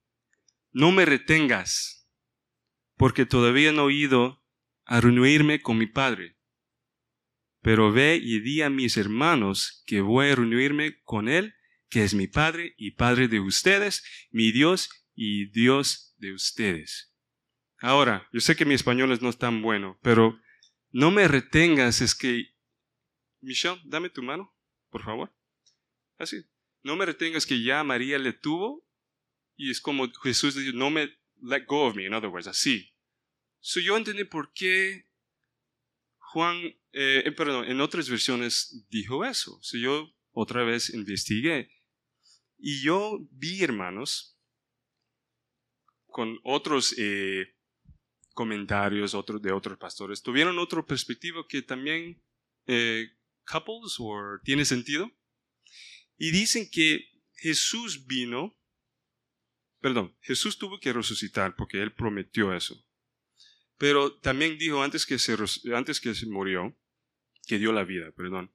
no 0.72 0.92
me 0.92 1.06
retengas 1.06 2.03
porque 2.96 3.26
todavía 3.26 3.72
no 3.72 3.88
he 3.88 3.94
ido 3.94 4.42
a 4.84 5.00
reunirme 5.00 5.60
con 5.60 5.78
mi 5.78 5.86
Padre. 5.86 6.36
Pero 7.62 7.92
ve 7.92 8.18
y 8.22 8.40
di 8.40 8.62
a 8.62 8.70
mis 8.70 8.96
hermanos 8.96 9.82
que 9.86 10.00
voy 10.00 10.28
a 10.28 10.34
reunirme 10.34 11.00
con 11.02 11.28
Él, 11.28 11.54
que 11.88 12.04
es 12.04 12.14
mi 12.14 12.26
Padre 12.26 12.74
y 12.76 12.92
Padre 12.92 13.28
de 13.28 13.40
ustedes, 13.40 14.04
mi 14.30 14.52
Dios 14.52 14.90
y 15.14 15.46
Dios 15.46 16.14
de 16.18 16.32
ustedes. 16.32 17.14
Ahora, 17.78 18.28
yo 18.32 18.40
sé 18.40 18.56
que 18.56 18.64
mi 18.64 18.74
español 18.74 19.18
no 19.20 19.28
es 19.28 19.38
tan 19.38 19.62
bueno, 19.62 19.98
pero 20.02 20.38
no 20.90 21.10
me 21.10 21.28
retengas, 21.28 22.00
es 22.00 22.14
que... 22.14 22.54
Michelle, 23.40 23.80
dame 23.84 24.10
tu 24.10 24.22
mano, 24.22 24.54
por 24.90 25.02
favor. 25.02 25.34
Así. 26.18 26.44
No 26.82 26.96
me 26.96 27.06
retengas 27.06 27.46
que 27.46 27.62
ya 27.62 27.82
María 27.84 28.18
le 28.18 28.32
tuvo 28.32 28.86
y 29.56 29.70
es 29.70 29.80
como 29.80 30.10
Jesús 30.22 30.54
dice, 30.54 30.72
no 30.72 30.90
me 30.90 31.10
let 31.42 31.66
go 31.66 31.86
of 31.86 31.96
me, 31.96 32.06
in 32.06 32.14
other 32.14 32.30
words, 32.30 32.46
así. 32.46 32.94
So 33.60 33.80
yo 33.80 33.96
entendí 33.96 34.24
por 34.24 34.52
qué 34.52 35.06
Juan, 36.34 36.56
eh, 36.92 37.22
eh, 37.24 37.32
perdón, 37.32 37.66
en 37.66 37.80
otras 37.80 38.08
versiones 38.08 38.84
dijo 38.90 39.24
eso. 39.24 39.58
So 39.62 39.78
yo 39.78 40.12
otra 40.32 40.64
vez 40.64 40.92
investigué. 40.92 41.70
Y 42.58 42.82
yo 42.82 43.20
vi, 43.30 43.62
hermanos, 43.62 44.36
con 46.06 46.40
otros 46.42 46.92
eh, 46.98 47.54
comentarios 48.32 49.14
otros 49.14 49.40
de 49.40 49.52
otros 49.52 49.78
pastores, 49.78 50.22
tuvieron 50.22 50.58
otro 50.58 50.84
perspectiva 50.84 51.46
que 51.48 51.62
también 51.62 52.20
couples 53.46 53.94
o 54.00 54.40
tiene 54.42 54.64
sentido. 54.64 55.08
Y 56.18 56.32
dicen 56.32 56.68
que 56.68 57.12
Jesús 57.36 58.06
vino 58.06 58.56
perdón, 59.84 60.16
Jesús 60.22 60.56
tuvo 60.56 60.80
que 60.80 60.94
resucitar 60.94 61.56
porque 61.56 61.82
Él 61.82 61.92
prometió 61.92 62.54
eso. 62.54 62.82
Pero 63.76 64.14
también 64.14 64.56
dijo 64.56 64.82
antes 64.82 65.04
que 65.04 65.18
se, 65.18 65.36
antes 65.74 66.00
que 66.00 66.14
se 66.14 66.24
murió, 66.24 66.74
que 67.46 67.58
dio 67.58 67.70
la 67.70 67.84
vida, 67.84 68.10
perdón, 68.12 68.50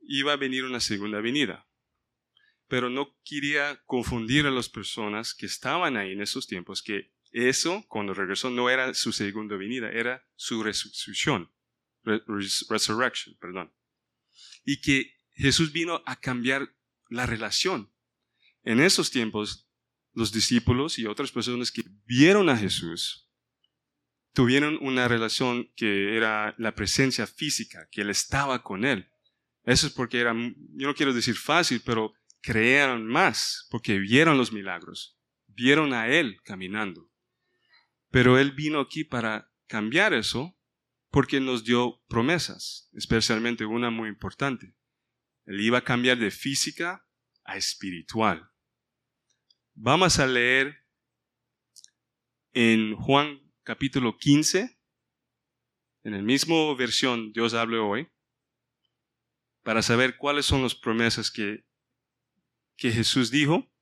iba 0.00 0.32
a 0.32 0.36
venir 0.36 0.64
una 0.64 0.80
segunda 0.80 1.20
venida. 1.20 1.68
Pero 2.68 2.88
no 2.88 3.20
quería 3.22 3.82
confundir 3.84 4.46
a 4.46 4.50
las 4.50 4.70
personas 4.70 5.34
que 5.34 5.44
estaban 5.44 5.98
ahí 5.98 6.12
en 6.12 6.22
esos 6.22 6.46
tiempos, 6.46 6.82
que 6.82 7.12
eso, 7.32 7.84
cuando 7.86 8.14
regresó, 8.14 8.48
no 8.48 8.70
era 8.70 8.94
su 8.94 9.12
segunda 9.12 9.58
venida, 9.58 9.90
era 9.90 10.26
su 10.36 10.62
resurrección, 10.62 11.52
resurrection, 12.02 13.36
perdón. 13.38 13.74
Y 14.64 14.80
que 14.80 15.18
Jesús 15.34 15.70
vino 15.70 16.02
a 16.06 16.18
cambiar 16.18 16.74
la 17.10 17.26
relación. 17.26 17.92
En 18.62 18.80
esos 18.80 19.10
tiempos, 19.10 19.69
los 20.12 20.32
discípulos 20.32 20.98
y 20.98 21.06
otras 21.06 21.30
personas 21.32 21.70
que 21.70 21.82
vieron 22.04 22.48
a 22.48 22.56
Jesús 22.56 23.28
tuvieron 24.32 24.78
una 24.80 25.08
relación 25.08 25.70
que 25.76 26.16
era 26.16 26.54
la 26.58 26.74
presencia 26.74 27.26
física, 27.26 27.88
que 27.90 28.02
Él 28.02 28.10
estaba 28.10 28.62
con 28.62 28.84
Él. 28.84 29.10
Eso 29.64 29.86
es 29.86 29.92
porque 29.92 30.20
era, 30.20 30.32
yo 30.32 30.86
no 30.86 30.94
quiero 30.94 31.12
decir 31.12 31.36
fácil, 31.36 31.82
pero 31.84 32.14
creyeron 32.40 33.06
más 33.06 33.66
porque 33.70 33.98
vieron 33.98 34.38
los 34.38 34.52
milagros, 34.52 35.18
vieron 35.46 35.92
a 35.92 36.08
Él 36.08 36.40
caminando. 36.44 37.10
Pero 38.10 38.38
Él 38.38 38.52
vino 38.52 38.80
aquí 38.80 39.04
para 39.04 39.50
cambiar 39.66 40.14
eso 40.14 40.56
porque 41.10 41.40
nos 41.40 41.64
dio 41.64 42.02
promesas, 42.08 42.88
especialmente 42.92 43.64
una 43.66 43.90
muy 43.90 44.08
importante. 44.08 44.74
Él 45.44 45.60
iba 45.60 45.78
a 45.78 45.84
cambiar 45.84 46.18
de 46.18 46.30
física 46.30 47.04
a 47.44 47.56
espiritual. 47.56 48.49
Vamos 49.82 50.18
a 50.18 50.26
leer 50.26 50.84
en 52.52 52.94
Juan 52.96 53.40
capítulo 53.62 54.18
15, 54.18 54.78
en 56.04 56.14
el 56.14 56.22
mismo 56.22 56.76
versión 56.76 57.32
Dios 57.32 57.54
hable 57.54 57.78
hoy, 57.78 58.06
para 59.62 59.80
saber 59.80 60.18
cuáles 60.18 60.44
son 60.44 60.62
las 60.62 60.74
promesas 60.74 61.30
que, 61.30 61.64
que 62.76 62.92
Jesús 62.92 63.30
dijo, 63.30 63.72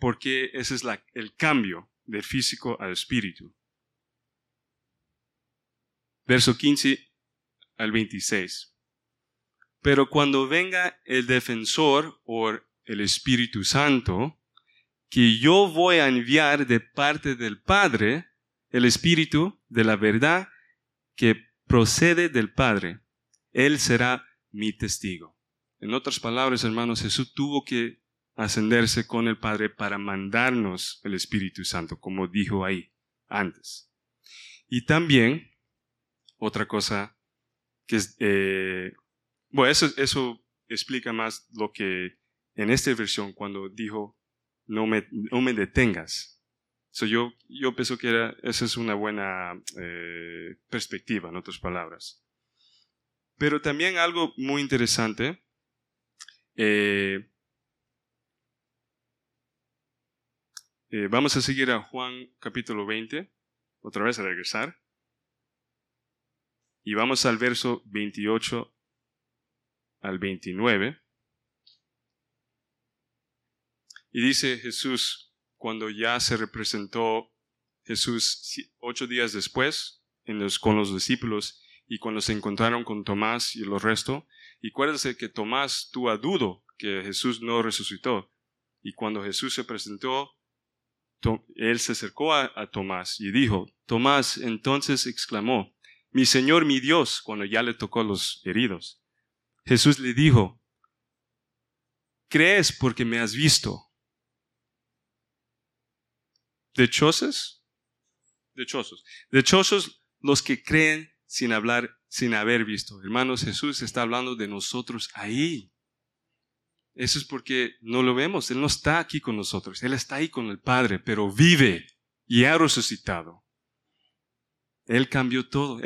porque 0.00 0.50
ese 0.52 0.74
es 0.74 0.82
el 1.14 1.36
cambio 1.36 1.92
del 2.06 2.24
físico 2.24 2.76
al 2.80 2.90
espíritu. 2.90 3.54
Verso 6.24 6.58
15 6.58 7.08
al 7.76 7.92
26. 7.92 8.74
Pero 9.80 10.10
cuando 10.10 10.48
venga 10.48 11.00
el 11.04 11.28
defensor 11.28 12.20
o 12.24 12.50
el 12.50 13.00
Espíritu 13.00 13.62
Santo, 13.62 14.35
que 15.16 15.38
yo 15.38 15.66
voy 15.66 15.96
a 15.96 16.08
enviar 16.08 16.66
de 16.66 16.78
parte 16.78 17.36
del 17.36 17.58
Padre, 17.62 18.26
el 18.68 18.84
Espíritu 18.84 19.58
de 19.70 19.82
la 19.82 19.96
verdad 19.96 20.50
que 21.14 21.42
procede 21.66 22.28
del 22.28 22.52
Padre. 22.52 23.00
Él 23.52 23.78
será 23.78 24.26
mi 24.50 24.74
testigo. 24.74 25.34
En 25.80 25.94
otras 25.94 26.20
palabras, 26.20 26.64
hermanos, 26.64 27.00
Jesús 27.00 27.32
tuvo 27.32 27.64
que 27.64 28.02
ascenderse 28.34 29.06
con 29.06 29.26
el 29.26 29.38
Padre 29.38 29.70
para 29.70 29.96
mandarnos 29.96 31.00
el 31.02 31.14
Espíritu 31.14 31.64
Santo, 31.64 31.98
como 31.98 32.28
dijo 32.28 32.66
ahí 32.66 32.92
antes. 33.26 33.90
Y 34.68 34.84
también, 34.84 35.50
otra 36.36 36.68
cosa 36.68 37.16
que 37.86 37.96
es, 37.96 38.16
eh, 38.18 38.92
bueno, 39.48 39.70
eso, 39.70 39.86
eso 39.96 40.44
explica 40.68 41.14
más 41.14 41.48
lo 41.54 41.72
que 41.72 42.18
en 42.54 42.68
esta 42.68 42.92
versión, 42.92 43.32
cuando 43.32 43.70
dijo, 43.70 44.15
no 44.66 44.86
me, 44.86 45.06
no 45.10 45.40
me 45.40 45.52
detengas, 45.52 46.36
yo, 47.04 47.34
yo 47.48 47.74
pienso 47.74 47.98
que 47.98 48.08
era, 48.08 48.34
esa 48.42 48.64
es 48.64 48.78
una 48.78 48.94
buena 48.94 49.60
eh, 49.78 50.56
perspectiva, 50.70 51.28
en 51.28 51.36
otras 51.36 51.58
palabras. 51.58 52.24
Pero 53.36 53.60
también 53.60 53.98
algo 53.98 54.32
muy 54.38 54.62
interesante, 54.62 55.44
eh, 56.54 57.28
eh, 60.88 61.08
vamos 61.10 61.36
a 61.36 61.42
seguir 61.42 61.70
a 61.70 61.82
Juan 61.82 62.34
capítulo 62.38 62.86
20, 62.86 63.30
otra 63.80 64.04
vez 64.04 64.18
a 64.18 64.22
regresar, 64.22 64.80
y 66.82 66.94
vamos 66.94 67.26
al 67.26 67.36
verso 67.36 67.82
28 67.86 68.72
al 70.00 70.18
29. 70.18 70.98
Y 74.16 74.22
dice 74.22 74.56
Jesús, 74.56 75.30
cuando 75.58 75.90
ya 75.90 76.18
se 76.20 76.38
representó 76.38 77.34
Jesús 77.84 78.50
ocho 78.78 79.06
días 79.06 79.34
después 79.34 80.06
con 80.62 80.74
los 80.74 80.94
discípulos 80.94 81.60
y 81.86 81.98
cuando 81.98 82.22
se 82.22 82.32
encontraron 82.32 82.82
con 82.82 83.04
Tomás 83.04 83.54
y 83.54 83.60
los 83.60 83.82
resto. 83.82 84.26
Y 84.62 84.70
acuérdense 84.70 85.18
que 85.18 85.28
Tomás 85.28 85.90
tuvo 85.92 86.16
dudo 86.16 86.64
que 86.78 87.02
Jesús 87.04 87.42
no 87.42 87.60
resucitó. 87.60 88.32
Y 88.80 88.94
cuando 88.94 89.22
Jesús 89.22 89.52
se 89.52 89.64
presentó, 89.64 90.30
él 91.54 91.78
se 91.78 91.92
acercó 91.92 92.32
a, 92.32 92.50
a 92.56 92.70
Tomás 92.70 93.20
y 93.20 93.30
dijo, 93.30 93.66
Tomás 93.84 94.38
entonces 94.38 95.06
exclamó, 95.06 95.76
mi 96.10 96.24
Señor, 96.24 96.64
mi 96.64 96.80
Dios, 96.80 97.20
cuando 97.20 97.44
ya 97.44 97.62
le 97.62 97.74
tocó 97.74 98.02
los 98.02 98.40
heridos. 98.46 98.98
Jesús 99.66 99.98
le 99.98 100.14
dijo, 100.14 100.58
¿crees 102.30 102.72
porque 102.72 103.04
me 103.04 103.18
has 103.18 103.34
visto? 103.34 103.85
Dichosos, 106.76 107.64
dichosos, 108.54 109.04
dichosos 109.30 110.02
los 110.20 110.42
que 110.42 110.62
creen 110.62 111.10
sin 111.26 111.52
hablar, 111.52 111.90
sin 112.08 112.34
haber 112.34 112.64
visto. 112.64 113.00
Hermanos, 113.02 113.44
Jesús 113.44 113.82
está 113.82 114.02
hablando 114.02 114.36
de 114.36 114.48
nosotros 114.48 115.08
ahí. 115.14 115.72
Eso 116.94 117.18
es 117.18 117.24
porque 117.24 117.74
no 117.80 118.02
lo 118.02 118.14
vemos. 118.14 118.50
Él 118.50 118.60
no 118.60 118.66
está 118.66 118.98
aquí 118.98 119.20
con 119.20 119.36
nosotros. 119.36 119.82
Él 119.82 119.92
está 119.92 120.16
ahí 120.16 120.28
con 120.28 120.46
el 120.46 120.60
Padre, 120.60 120.98
pero 120.98 121.30
vive 121.30 121.86
y 122.26 122.44
ha 122.44 122.56
resucitado. 122.56 123.44
Él 124.86 125.08
cambió 125.08 125.48
todo. 125.48 125.80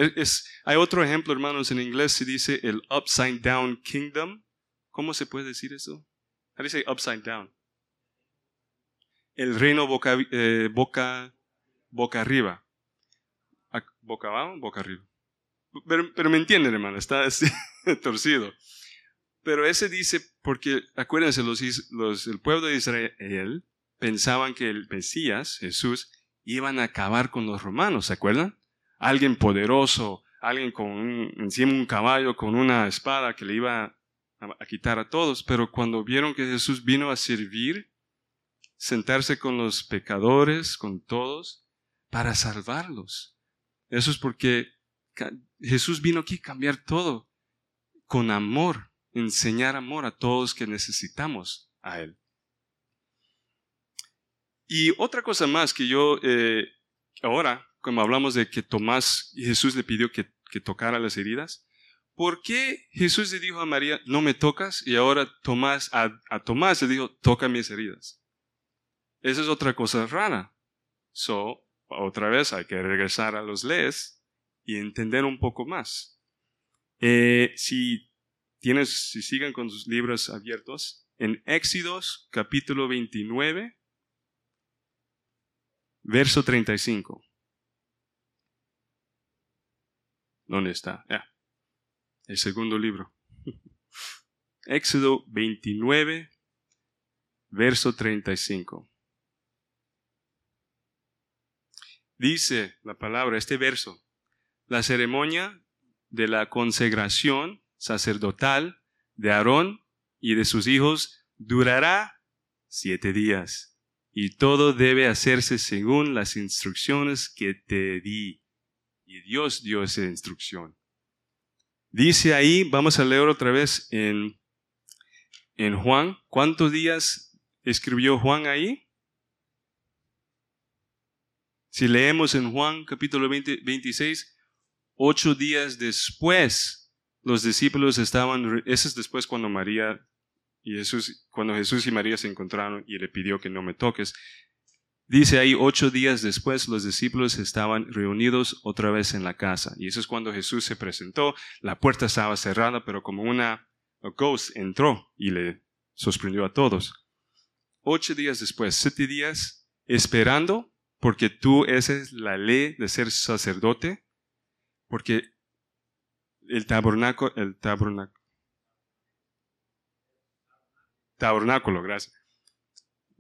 hay 0.64 0.76
otro 0.76 1.02
ejemplo, 1.02 1.32
hermanos, 1.32 1.70
en 1.70 1.80
inglés 1.80 2.12
se 2.12 2.24
dice 2.24 2.60
el 2.62 2.82
upside 2.90 3.40
down 3.40 3.80
kingdom. 3.82 4.42
¿Cómo 4.90 5.14
se 5.14 5.26
puede 5.26 5.46
decir 5.46 5.72
eso? 5.72 6.06
How 6.56 6.64
do 6.64 6.92
upside 6.92 7.22
down? 7.22 7.50
El 9.36 9.58
reino 9.58 9.86
boca, 9.86 10.18
eh, 10.30 10.68
boca, 10.72 11.34
boca 11.90 12.20
arriba. 12.20 12.64
¿Boca 14.02 14.28
abajo? 14.28 14.58
Boca 14.58 14.80
arriba. 14.80 15.04
Pero, 15.86 16.30
me 16.30 16.36
entienden, 16.36 16.74
hermano, 16.74 16.98
está 16.98 17.22
torcido. 18.02 18.52
Pero 19.42 19.64
ese 19.66 19.88
dice, 19.88 20.20
porque 20.42 20.82
acuérdense, 20.96 21.42
el 21.42 22.40
pueblo 22.40 22.66
de 22.66 22.76
Israel 22.76 23.64
pensaban 23.98 24.54
que 24.54 24.68
el 24.68 24.88
Mesías, 24.88 25.58
Jesús, 25.58 26.10
iban 26.44 26.78
a 26.78 26.84
acabar 26.84 27.30
con 27.30 27.46
los 27.46 27.62
romanos, 27.62 28.06
¿se 28.06 28.14
acuerdan? 28.14 28.58
Alguien 28.98 29.36
poderoso, 29.36 30.24
alguien 30.40 30.72
con 30.72 30.86
un, 30.88 31.32
encima 31.38 31.72
un 31.72 31.86
caballo, 31.86 32.36
con 32.36 32.54
una 32.54 32.86
espada 32.86 33.34
que 33.34 33.44
le 33.44 33.54
iba 33.54 33.96
a 34.40 34.66
quitar 34.66 34.98
a 34.98 35.08
todos. 35.08 35.42
Pero 35.42 35.70
cuando 35.70 36.04
vieron 36.04 36.34
que 36.34 36.46
Jesús 36.46 36.84
vino 36.84 37.10
a 37.10 37.16
servir 37.16 37.89
sentarse 38.80 39.38
con 39.38 39.58
los 39.58 39.84
pecadores, 39.84 40.78
con 40.78 41.04
todos, 41.04 41.66
para 42.08 42.34
salvarlos. 42.34 43.36
Eso 43.90 44.10
es 44.10 44.16
porque 44.16 44.68
Jesús 45.60 46.00
vino 46.00 46.20
aquí 46.20 46.36
a 46.36 46.40
cambiar 46.40 46.78
todo 46.78 47.28
con 48.06 48.30
amor, 48.30 48.90
enseñar 49.12 49.76
amor 49.76 50.06
a 50.06 50.16
todos 50.16 50.54
que 50.54 50.66
necesitamos 50.66 51.70
a 51.82 52.00
Él. 52.00 52.18
Y 54.66 54.92
otra 54.96 55.22
cosa 55.22 55.46
más 55.46 55.74
que 55.74 55.86
yo, 55.86 56.18
eh, 56.22 56.64
ahora, 57.22 57.68
como 57.80 58.00
hablamos 58.00 58.32
de 58.32 58.48
que 58.48 58.62
Tomás, 58.62 59.30
Jesús 59.36 59.76
le 59.76 59.84
pidió 59.84 60.10
que, 60.10 60.32
tocara 60.64 60.98
las 60.98 61.18
heridas, 61.18 61.66
¿por 62.14 62.40
qué 62.40 62.88
Jesús 62.92 63.30
le 63.30 63.40
dijo 63.40 63.60
a 63.60 63.66
María, 63.66 64.00
no 64.06 64.22
me 64.22 64.32
tocas? 64.32 64.82
Y 64.86 64.96
ahora 64.96 65.30
Tomás, 65.42 65.90
a, 65.92 66.18
a 66.30 66.42
Tomás 66.42 66.80
le 66.80 66.88
dijo, 66.88 67.10
toca 67.20 67.46
mis 67.46 67.70
heridas. 67.70 68.19
Esa 69.20 69.42
es 69.42 69.48
otra 69.48 69.74
cosa 69.74 70.06
rara. 70.06 70.54
So, 71.12 71.66
otra 71.88 72.28
vez 72.28 72.52
hay 72.52 72.64
que 72.64 72.80
regresar 72.80 73.36
a 73.36 73.42
los 73.42 73.64
leyes 73.64 74.22
y 74.64 74.76
entender 74.76 75.24
un 75.24 75.38
poco 75.38 75.66
más. 75.66 76.20
Eh, 77.00 77.52
si 77.56 78.10
tienes, 78.58 79.10
si 79.10 79.22
siguen 79.22 79.52
con 79.52 79.70
sus 79.70 79.86
libros 79.86 80.30
abiertos, 80.30 81.08
en 81.18 81.42
Éxodos 81.44 82.28
capítulo 82.30 82.88
29, 82.88 83.78
verso 86.02 86.42
35. 86.42 87.22
¿Dónde 90.46 90.70
está? 90.70 91.04
Ya. 91.08 91.24
El 92.26 92.38
segundo 92.38 92.78
libro. 92.78 93.12
Éxodo 94.66 95.24
29, 95.28 96.30
verso 97.50 97.94
35. 97.94 98.89
Dice 102.20 102.74
la 102.82 102.98
palabra, 102.98 103.38
este 103.38 103.56
verso, 103.56 103.98
la 104.66 104.82
ceremonia 104.82 105.58
de 106.10 106.28
la 106.28 106.50
consagración 106.50 107.64
sacerdotal 107.78 108.78
de 109.14 109.32
Aarón 109.32 109.80
y 110.20 110.34
de 110.34 110.44
sus 110.44 110.66
hijos 110.66 111.24
durará 111.38 112.20
siete 112.68 113.14
días, 113.14 113.80
y 114.12 114.36
todo 114.36 114.74
debe 114.74 115.06
hacerse 115.06 115.56
según 115.56 116.14
las 116.14 116.36
instrucciones 116.36 117.30
que 117.30 117.54
te 117.54 118.02
di. 118.02 118.42
Y 119.06 119.22
Dios 119.22 119.62
dio 119.62 119.82
esa 119.82 120.02
instrucción. 120.02 120.76
Dice 121.88 122.34
ahí, 122.34 122.64
vamos 122.64 122.98
a 122.98 123.06
leer 123.06 123.28
otra 123.28 123.50
vez 123.50 123.88
en, 123.92 124.38
en 125.56 125.74
Juan, 125.74 126.18
¿cuántos 126.28 126.70
días 126.70 127.40
escribió 127.62 128.18
Juan 128.18 128.46
ahí? 128.46 128.89
Si 131.70 131.86
leemos 131.86 132.34
en 132.34 132.50
Juan 132.50 132.84
capítulo 132.84 133.28
26, 133.28 134.36
ocho 134.96 135.36
días 135.36 135.78
después, 135.78 136.92
los 137.22 137.44
discípulos 137.44 137.98
estaban, 137.98 138.62
ese 138.66 138.88
es 138.88 138.94
después 138.96 139.28
cuando 139.28 139.48
María 139.48 140.04
y 140.62 140.74
Jesús, 140.74 141.26
cuando 141.30 141.54
Jesús 141.54 141.86
y 141.86 141.92
María 141.92 142.16
se 142.16 142.28
encontraron 142.28 142.84
y 142.88 142.98
le 142.98 143.08
pidió 143.08 143.38
que 143.38 143.50
no 143.50 143.62
me 143.62 143.74
toques. 143.74 144.14
Dice 145.06 145.38
ahí, 145.38 145.54
ocho 145.58 145.90
días 145.90 146.22
después 146.22 146.66
los 146.66 146.84
discípulos 146.84 147.38
estaban 147.38 147.92
reunidos 147.92 148.60
otra 148.64 148.90
vez 148.90 149.14
en 149.14 149.22
la 149.22 149.36
casa. 149.36 149.74
Y 149.76 149.86
eso 149.86 150.00
es 150.00 150.08
cuando 150.08 150.32
Jesús 150.32 150.64
se 150.64 150.76
presentó. 150.76 151.34
La 151.60 151.78
puerta 151.78 152.06
estaba 152.06 152.36
cerrada, 152.36 152.84
pero 152.84 153.02
como 153.02 153.22
una 153.22 153.68
ghost 154.16 154.56
entró 154.56 155.12
y 155.16 155.30
le 155.30 155.62
sorprendió 155.94 156.44
a 156.44 156.52
todos. 156.52 156.94
Ocho 157.82 158.14
días 158.14 158.40
después, 158.40 158.74
siete 158.74 159.06
días 159.06 159.68
esperando, 159.86 160.69
porque 161.00 161.30
tú, 161.30 161.64
esa 161.64 161.94
es 161.94 162.12
la 162.12 162.38
ley 162.38 162.74
de 162.78 162.88
ser 162.88 163.10
sacerdote, 163.10 164.06
porque 164.86 165.22
el 166.48 166.66
tabernáculo, 166.66 167.34
el 167.36 167.58
tabernáculo, 167.58 168.20
tabernáculo, 171.16 171.82
gracias, 171.82 172.14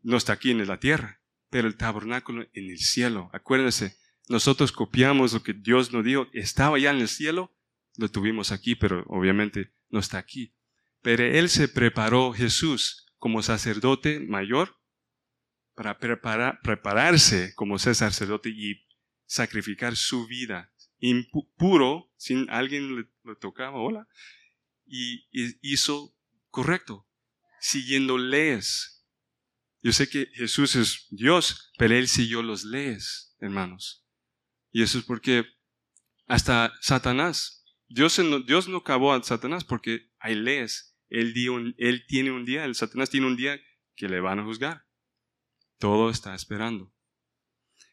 no 0.02 0.16
está 0.16 0.34
aquí 0.34 0.50
en 0.50 0.66
la 0.66 0.78
tierra 0.78 1.20
pero 1.50 1.66
el 1.66 1.76
tabernáculo 1.76 2.46
en 2.54 2.70
el 2.70 2.78
cielo. 2.78 3.28
Acuérdense, 3.32 3.96
nosotros 4.28 4.72
copiamos 4.72 5.32
lo 5.32 5.42
que 5.42 5.52
Dios 5.52 5.92
nos 5.92 6.04
dijo, 6.04 6.28
estaba 6.32 6.78
ya 6.78 6.92
en 6.92 7.00
el 7.00 7.08
cielo, 7.08 7.52
lo 7.96 8.08
tuvimos 8.08 8.52
aquí, 8.52 8.76
pero 8.76 9.04
obviamente 9.08 9.74
no 9.90 9.98
está 9.98 10.18
aquí. 10.18 10.54
Pero 11.02 11.24
Él 11.24 11.48
se 11.48 11.68
preparó, 11.68 12.32
Jesús, 12.32 13.06
como 13.18 13.42
sacerdote 13.42 14.20
mayor, 14.20 14.79
para 15.82 16.60
prepararse 16.62 17.54
como 17.54 17.78
ser 17.78 17.94
sacerdote 17.94 18.50
y 18.50 18.84
sacrificar 19.26 19.96
su 19.96 20.26
vida 20.26 20.72
impuro, 20.98 22.12
sin 22.16 22.50
alguien 22.50 22.96
le, 22.96 23.34
tocaba, 23.36 23.78
hola, 23.78 24.06
y 24.86 25.24
hizo 25.62 26.14
correcto, 26.50 27.06
siguiendo 27.60 28.18
leyes 28.18 29.00
yo 29.82 29.92
sé 29.92 30.08
que 30.08 30.26
Jesús 30.34 30.76
es 30.76 31.06
Dios, 31.10 31.72
pero 31.78 31.94
Él 31.94 32.06
siguió 32.06 32.42
los 32.42 32.64
leyes, 32.64 33.34
hermanos. 33.40 34.04
Y 34.72 34.82
eso 34.82 34.98
es 34.98 35.04
porque 35.04 35.46
hasta 36.26 36.72
Satanás, 36.80 37.64
Dios 37.88 38.18
no, 38.18 38.40
Dios 38.40 38.68
no 38.68 38.78
acabó 38.78 39.12
a 39.12 39.22
Satanás 39.22 39.64
porque 39.64 40.10
hay 40.18 40.34
leyes. 40.34 40.94
Él, 41.08 41.34
él 41.78 42.04
tiene 42.06 42.30
un 42.30 42.44
día, 42.44 42.64
el 42.64 42.74
Satanás 42.74 43.10
tiene 43.10 43.26
un 43.26 43.36
día 43.36 43.58
que 43.96 44.08
le 44.08 44.20
van 44.20 44.38
a 44.38 44.44
juzgar. 44.44 44.84
Todo 45.80 46.10
está 46.10 46.36
esperando. 46.36 46.94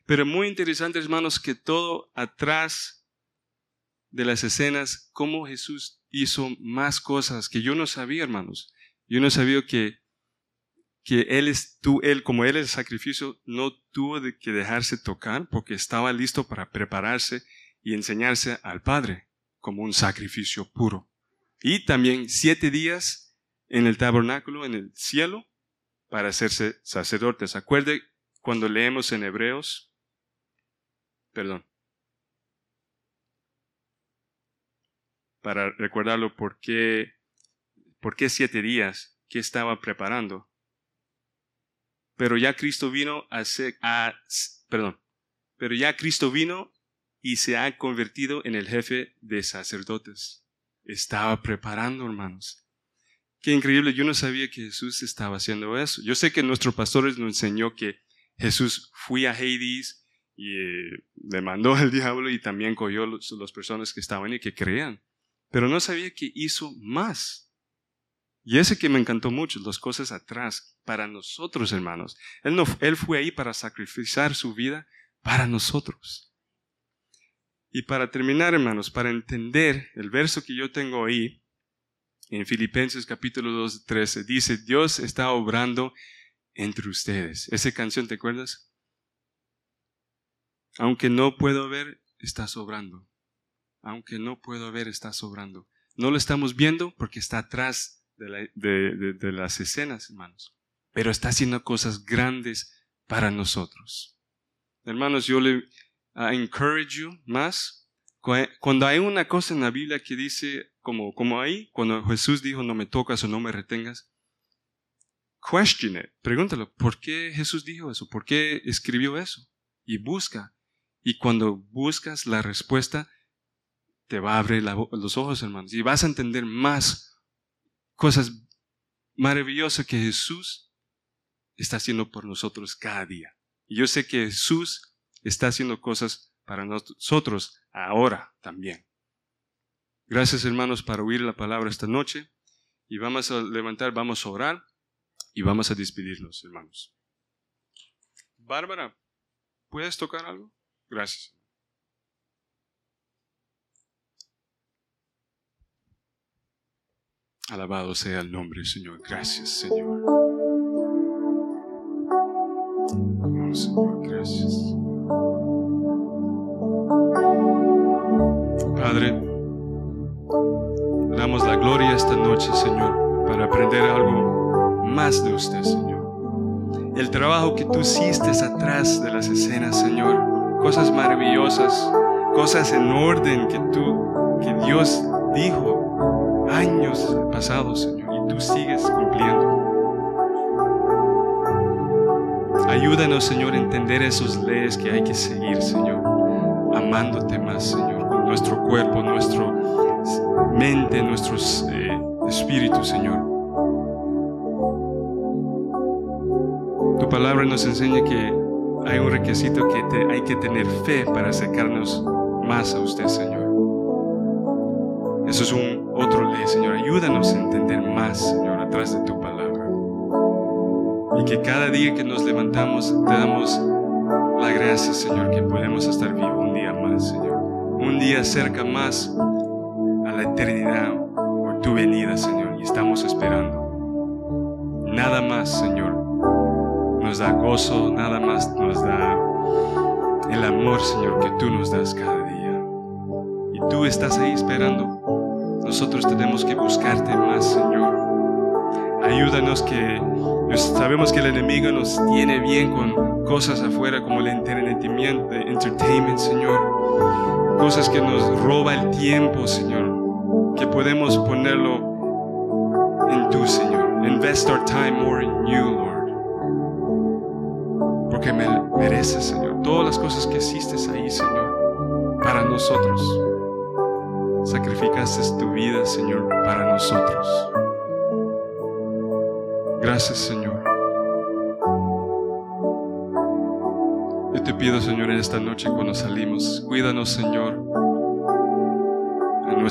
Pero 0.05 0.23
muy 0.23 0.47
interesante, 0.47 0.99
hermanos, 0.99 1.39
que 1.39 1.55
todo 1.55 2.11
atrás 2.13 3.07
de 4.11 4.25
las 4.25 4.43
escenas, 4.43 5.09
cómo 5.11 5.47
Jesús 5.47 6.03
hizo 6.11 6.49
más 6.59 7.01
cosas 7.01 7.49
que 7.49 7.63
yo 7.63 7.73
no 7.73 7.87
sabía, 7.87 8.21
hermanos. 8.21 8.71
Yo 9.07 9.19
no 9.19 9.31
sabía 9.31 9.65
que 9.65 9.97
que 11.07 11.21
él, 11.29 11.47
es, 11.47 11.79
tú, 11.79 12.01
él, 12.03 12.21
como 12.21 12.43
él 12.43 12.57
el 12.57 12.67
sacrificio, 12.67 13.39
no 13.45 13.71
tuvo 13.93 14.19
que 14.41 14.51
dejarse 14.51 14.97
tocar 14.97 15.47
porque 15.49 15.73
estaba 15.73 16.11
listo 16.11 16.45
para 16.49 16.69
prepararse 16.69 17.43
y 17.81 17.93
enseñarse 17.93 18.59
al 18.61 18.81
Padre 18.81 19.29
como 19.61 19.83
un 19.83 19.93
sacrificio 19.93 20.69
puro. 20.69 21.09
Y 21.61 21.85
también 21.85 22.27
siete 22.27 22.71
días 22.71 23.37
en 23.69 23.87
el 23.87 23.97
tabernáculo, 23.97 24.65
en 24.65 24.73
el 24.73 24.91
cielo, 24.95 25.47
para 26.09 26.29
hacerse 26.29 26.79
sacerdotes. 26.83 27.55
Acuerde 27.55 28.01
cuando 28.41 28.69
leemos 28.69 29.11
en 29.11 29.23
Hebreos, 29.23 29.91
perdón, 31.33 31.65
para 35.41 35.71
recordarlo 35.71 36.35
por 36.35 36.59
qué, 36.59 37.13
por 37.99 38.15
qué 38.15 38.29
siete 38.29 38.61
días, 38.61 39.19
qué 39.29 39.39
estaba 39.39 39.79
preparando 39.79 40.47
pero 42.17 42.35
ya 42.35 42.55
Cristo 42.55 42.91
vino 42.91 43.25
a 43.29 43.45
ser, 43.45 43.77
a, 43.81 44.13
perdón, 44.67 44.99
pero 45.55 45.75
ya 45.75 45.95
Cristo 45.95 46.31
vino 46.31 46.73
y 47.21 47.37
se 47.37 47.57
ha 47.57 47.77
convertido 47.77 48.41
en 48.43 48.55
el 48.55 48.67
jefe 48.67 49.15
de 49.21 49.43
sacerdotes. 49.43 50.43
Estaba 50.83 51.41
preparando, 51.41 52.05
hermanos. 52.05 52.66
Qué 53.41 53.51
increíble, 53.53 53.93
yo 53.93 54.03
no 54.03 54.13
sabía 54.13 54.49
que 54.49 54.63
Jesús 54.63 55.03
estaba 55.03 55.37
haciendo 55.37 55.77
eso. 55.77 56.01
Yo 56.03 56.15
sé 56.15 56.31
que 56.31 56.43
nuestro 56.43 56.71
pastor 56.71 57.05
nos 57.05 57.17
enseñó 57.17 57.75
que 57.75 57.99
Jesús 58.37 58.91
fue 58.93 59.27
a 59.27 59.31
Hades 59.31 60.05
y 60.35 60.55
eh, 60.55 61.05
le 61.15 61.41
mandó 61.41 61.75
al 61.75 61.91
diablo 61.91 62.29
y 62.29 62.39
también 62.39 62.75
cogió 62.75 63.05
las 63.05 63.51
personas 63.51 63.93
que 63.93 63.99
estaban 63.99 64.33
y 64.33 64.39
que 64.39 64.53
creían. 64.53 65.01
Pero 65.49 65.69
no 65.69 65.79
sabía 65.79 66.13
que 66.13 66.31
hizo 66.35 66.73
más. 66.79 67.53
Y 68.43 68.59
ese 68.59 68.77
que 68.77 68.89
me 68.89 68.99
encantó 68.99 69.29
mucho, 69.29 69.59
las 69.59 69.77
cosas 69.77 70.11
atrás, 70.11 70.79
para 70.85 71.07
nosotros, 71.07 71.73
hermanos. 71.73 72.17
Él, 72.43 72.55
no, 72.55 72.63
él 72.79 72.95
fue 72.95 73.17
ahí 73.17 73.29
para 73.29 73.53
sacrificar 73.53 74.35
su 74.35 74.53
vida 74.53 74.87
para 75.21 75.47
nosotros. 75.47 76.33
Y 77.69 77.81
para 77.81 78.09
terminar, 78.09 78.53
hermanos, 78.53 78.89
para 78.89 79.09
entender 79.09 79.89
el 79.95 80.09
verso 80.09 80.43
que 80.43 80.55
yo 80.55 80.71
tengo 80.71 81.05
ahí, 81.05 81.43
en 82.29 82.45
Filipenses 82.45 83.05
capítulo 83.05 83.51
2, 83.51 83.85
13, 83.85 84.23
dice, 84.23 84.57
Dios 84.57 84.99
está 84.99 85.31
obrando 85.31 85.93
entre 86.53 86.89
ustedes. 86.89 87.47
Esa 87.53 87.71
canción, 87.71 88.07
¿te 88.07 88.15
acuerdas? 88.15 88.73
Aunque 90.77 91.09
no 91.09 91.37
puedo 91.37 91.69
ver, 91.69 92.01
está 92.19 92.47
sobrando. 92.47 93.07
Aunque 93.81 94.19
no 94.19 94.39
puedo 94.39 94.71
ver, 94.71 94.87
está 94.87 95.13
sobrando. 95.13 95.67
No 95.95 96.11
lo 96.11 96.17
estamos 96.17 96.55
viendo 96.55 96.93
porque 96.95 97.19
está 97.19 97.39
atrás 97.39 98.05
de, 98.17 99.31
las 99.31 99.59
escenas, 99.59 100.09
hermanos, 100.09 100.55
pero 100.91 101.11
está 101.11 101.29
haciendo 101.29 101.63
cosas 101.63 102.05
grandes 102.05 102.73
para 103.07 103.31
nosotros. 103.31 104.19
Hermanos, 104.83 105.25
yo 105.25 105.39
le 105.39 105.63
encourage 106.15 106.99
you 106.99 107.11
más. 107.25 107.89
Cuando 108.59 108.85
hay 108.85 108.99
una 108.99 109.27
cosa 109.27 109.53
en 109.53 109.61
la 109.61 109.71
Biblia 109.71 110.03
que 110.03 110.15
dice, 110.15 110.71
como, 110.87 111.13
como 111.13 111.41
ahí, 111.41 111.69
cuando 111.73 112.01
Jesús 112.05 112.41
dijo, 112.41 112.63
no 112.63 112.73
me 112.73 112.85
tocas 112.85 113.21
o 113.21 113.27
no 113.27 113.41
me 113.41 113.51
retengas, 113.51 114.09
question 115.41 115.97
it, 115.97 116.05
pregúntalo, 116.21 116.73
¿por 116.75 117.01
qué 117.01 117.33
Jesús 117.35 117.65
dijo 117.65 117.91
eso? 117.91 118.07
¿Por 118.07 118.23
qué 118.23 118.61
escribió 118.63 119.17
eso? 119.17 119.41
Y 119.83 119.97
busca. 119.97 120.55
Y 121.03 121.17
cuando 121.17 121.57
buscas 121.57 122.25
la 122.25 122.41
respuesta, 122.41 123.11
te 124.07 124.21
va 124.21 124.35
a 124.35 124.39
abrir 124.39 124.63
los 124.63 125.17
ojos, 125.17 125.43
hermanos, 125.43 125.73
y 125.73 125.81
vas 125.81 126.05
a 126.05 126.07
entender 126.07 126.45
más 126.45 127.19
cosas 127.95 128.47
maravillosas 129.13 129.85
que 129.85 129.99
Jesús 129.99 130.73
está 131.57 131.75
haciendo 131.75 132.09
por 132.11 132.23
nosotros 132.23 132.77
cada 132.77 133.05
día. 133.05 133.35
Y 133.67 133.75
yo 133.75 133.87
sé 133.87 134.07
que 134.07 134.27
Jesús 134.27 134.95
está 135.21 135.47
haciendo 135.47 135.81
cosas 135.81 136.33
para 136.45 136.63
nosotros 136.63 137.59
ahora 137.73 138.33
también. 138.39 138.86
Gracias 140.09 140.45
hermanos 140.45 140.83
para 140.83 141.03
oír 141.03 141.19
la 141.19 141.35
palabra 141.35 141.69
esta 141.69 141.85
noche 141.85 142.31
y 142.87 142.97
vamos 142.97 143.29
a 143.29 143.41
levantar, 143.41 143.91
vamos 143.91 144.25
a 144.25 144.29
orar 144.29 144.63
y 145.33 145.41
vamos 145.41 145.69
a 145.69 145.75
despedirnos 145.75 146.43
hermanos. 146.45 146.95
Bárbara, 148.37 148.97
¿puedes 149.69 149.97
tocar 149.97 150.25
algo? 150.25 150.53
Gracias. 150.89 151.35
Alabado 157.49 157.93
sea 157.93 158.21
el 158.21 158.31
nombre, 158.31 158.63
Señor. 158.63 159.01
Gracias, 159.07 159.49
Señor. 159.49 160.03
Oh, 163.25 163.53
Señor, 163.53 164.07
gracias. 164.07 164.73
Padre, 168.75 169.26
damos 170.29 171.45
la 171.45 171.55
gloria 171.55 171.93
esta 171.93 172.15
noche, 172.15 172.51
Señor, 172.53 173.25
para 173.27 173.45
aprender 173.45 173.81
algo 173.81 174.83
más 174.85 175.23
de 175.23 175.33
usted, 175.33 175.61
Señor. 175.63 176.93
El 176.95 177.09
trabajo 177.11 177.55
que 177.55 177.65
tú 177.65 177.79
hiciste 177.79 178.29
atrás 178.29 179.01
de 179.01 179.11
las 179.11 179.27
escenas, 179.27 179.79
Señor, 179.79 180.59
cosas 180.61 180.91
maravillosas, 180.91 181.91
cosas 182.33 182.73
en 182.73 182.91
orden 182.91 183.47
que 183.47 183.59
tú, 183.71 184.39
que 184.41 184.53
Dios 184.65 185.03
dijo 185.33 186.47
años 186.51 187.15
pasados, 187.31 187.83
Señor, 187.83 188.15
y 188.15 188.33
tú 188.33 188.41
sigues 188.41 188.81
cumpliendo. 188.89 189.57
Ayúdanos, 192.67 193.23
Señor, 193.23 193.53
a 193.53 193.57
entender 193.57 194.01
esas 194.01 194.35
leyes 194.37 194.77
que 194.77 194.91
hay 194.91 195.03
que 195.03 195.13
seguir, 195.13 195.61
Señor, 195.61 196.01
amándote 196.75 197.39
más, 197.39 197.63
Señor, 197.63 198.07
con 198.09 198.25
nuestro 198.25 198.61
cuerpo, 198.63 199.01
nuestra 199.01 199.45
mente, 200.57 201.01
nuestros 201.03 201.65
eh, 201.71 201.87
Señor. 202.83 203.19
Tu 206.99 207.09
palabra 207.09 207.45
nos 207.45 207.65
enseña 207.65 208.03
que 208.03 208.33
hay 208.85 208.99
un 208.99 209.11
requisito 209.11 209.67
que 209.67 209.83
hay 210.11 210.21
que 210.21 210.35
tener 210.37 210.65
fe 210.85 211.05
para 211.05 211.29
acercarnos 211.29 212.03
más 212.43 212.73
a 212.73 212.79
usted, 212.79 213.07
Señor. 213.07 213.47
Eso 215.27 215.43
es 215.43 215.51
un 215.51 215.91
otro 215.95 216.31
ley, 216.31 216.47
Señor. 216.47 216.75
Ayúdanos 216.75 217.33
a 217.33 217.39
entender 217.39 217.81
más, 217.81 218.17
Señor, 218.17 218.59
atrás 218.59 218.93
de 218.93 219.03
tu 219.05 219.19
palabra. 219.19 219.69
Y 221.19 221.25
que 221.25 221.41
cada 221.41 221.69
día 221.69 221.93
que 221.93 222.03
nos 222.03 222.23
levantamos 222.23 222.93
te 223.07 223.13
damos 223.13 223.59
la 224.39 224.51
gracia, 224.51 224.93
Señor, 224.93 225.31
que 225.31 225.41
podemos 225.43 225.85
estar 225.85 226.13
vivos 226.13 226.37
un 226.37 226.53
día 226.53 226.73
más, 226.73 227.09
Señor. 227.09 227.35
Un 227.79 227.99
día 227.99 228.23
cerca 228.23 228.63
más 228.63 229.13
la 230.17 230.23
eternidad 230.23 230.95
por 231.15 231.61
tu 231.61 231.75
venida, 231.75 232.17
Señor. 232.17 232.55
Y 232.59 232.63
estamos 232.63 233.03
esperando. 233.03 234.85
Nada 234.87 235.21
más, 235.21 235.59
Señor, 235.59 235.93
nos 237.01 237.19
da 237.19 237.31
gozo, 237.33 237.91
nada 237.93 238.19
más 238.19 238.51
nos 238.55 238.81
da 238.81 239.15
el 240.31 240.43
amor, 240.43 240.81
Señor, 240.81 241.19
que 241.19 241.29
tú 241.37 241.51
nos 241.51 241.69
das 241.69 241.93
cada 241.93 242.23
día. 242.23 242.65
Y 243.53 243.59
tú 243.69 243.85
estás 243.85 244.17
ahí 244.17 244.31
esperando. 244.31 245.61
Nosotros 245.63 246.07
tenemos 246.07 246.43
que 246.43 246.55
buscarte 246.55 247.15
más, 247.15 247.45
Señor. 247.45 247.95
Ayúdanos 249.03 249.61
que 249.61 250.01
sabemos 250.57 251.13
que 251.13 251.19
el 251.19 251.27
enemigo 251.27 251.71
nos 251.71 251.95
tiene 252.07 252.39
bien 252.39 252.71
con 252.71 253.23
cosas 253.25 253.61
afuera 253.61 254.01
como 254.01 254.21
el 254.21 254.27
entretenimiento, 254.27 255.31
entertainment, 255.35 256.17
Señor. 256.17 257.57
Cosas 257.59 257.87
que 257.87 258.01
nos 258.01 258.41
roba 258.41 258.73
el 258.73 258.91
tiempo, 258.97 259.45
Señor. 259.45 259.86
Que 260.57 260.67
podemos 260.67 261.17
ponerlo 261.17 261.75
en 263.09 263.29
tú, 263.29 263.45
Señor. 263.45 264.05
Invest 264.05 264.49
our 264.49 264.63
time 264.65 265.03
more 265.03 265.23
in 265.23 265.47
you, 265.47 265.71
Lord 265.71 265.97
porque 268.17 268.33
me 268.33 268.47
mereces, 268.77 269.25
Señor. 269.25 269.61
Todas 269.61 269.85
las 269.85 269.99
cosas 269.99 270.25
que 270.25 270.37
hiciste 270.37 270.75
ahí, 270.91 271.07
Señor, 271.07 272.17
para 272.23 272.43
nosotros. 272.43 272.99
Sacrificaste 274.45 275.37
tu 275.37 275.51
vida, 275.51 275.85
Señor, 275.85 276.27
para 276.27 276.71
nosotros. 276.71 277.51
Gracias, 279.81 280.17
Señor. 280.17 280.63
Yo 284.33 284.41
te 284.43 284.53
pido, 284.55 284.81
Señor, 284.81 285.11
en 285.11 285.19
esta 285.19 285.39
noche 285.39 285.69
cuando 285.69 285.93
salimos, 285.93 286.63
cuídanos, 286.67 287.09
Señor, 287.09 287.66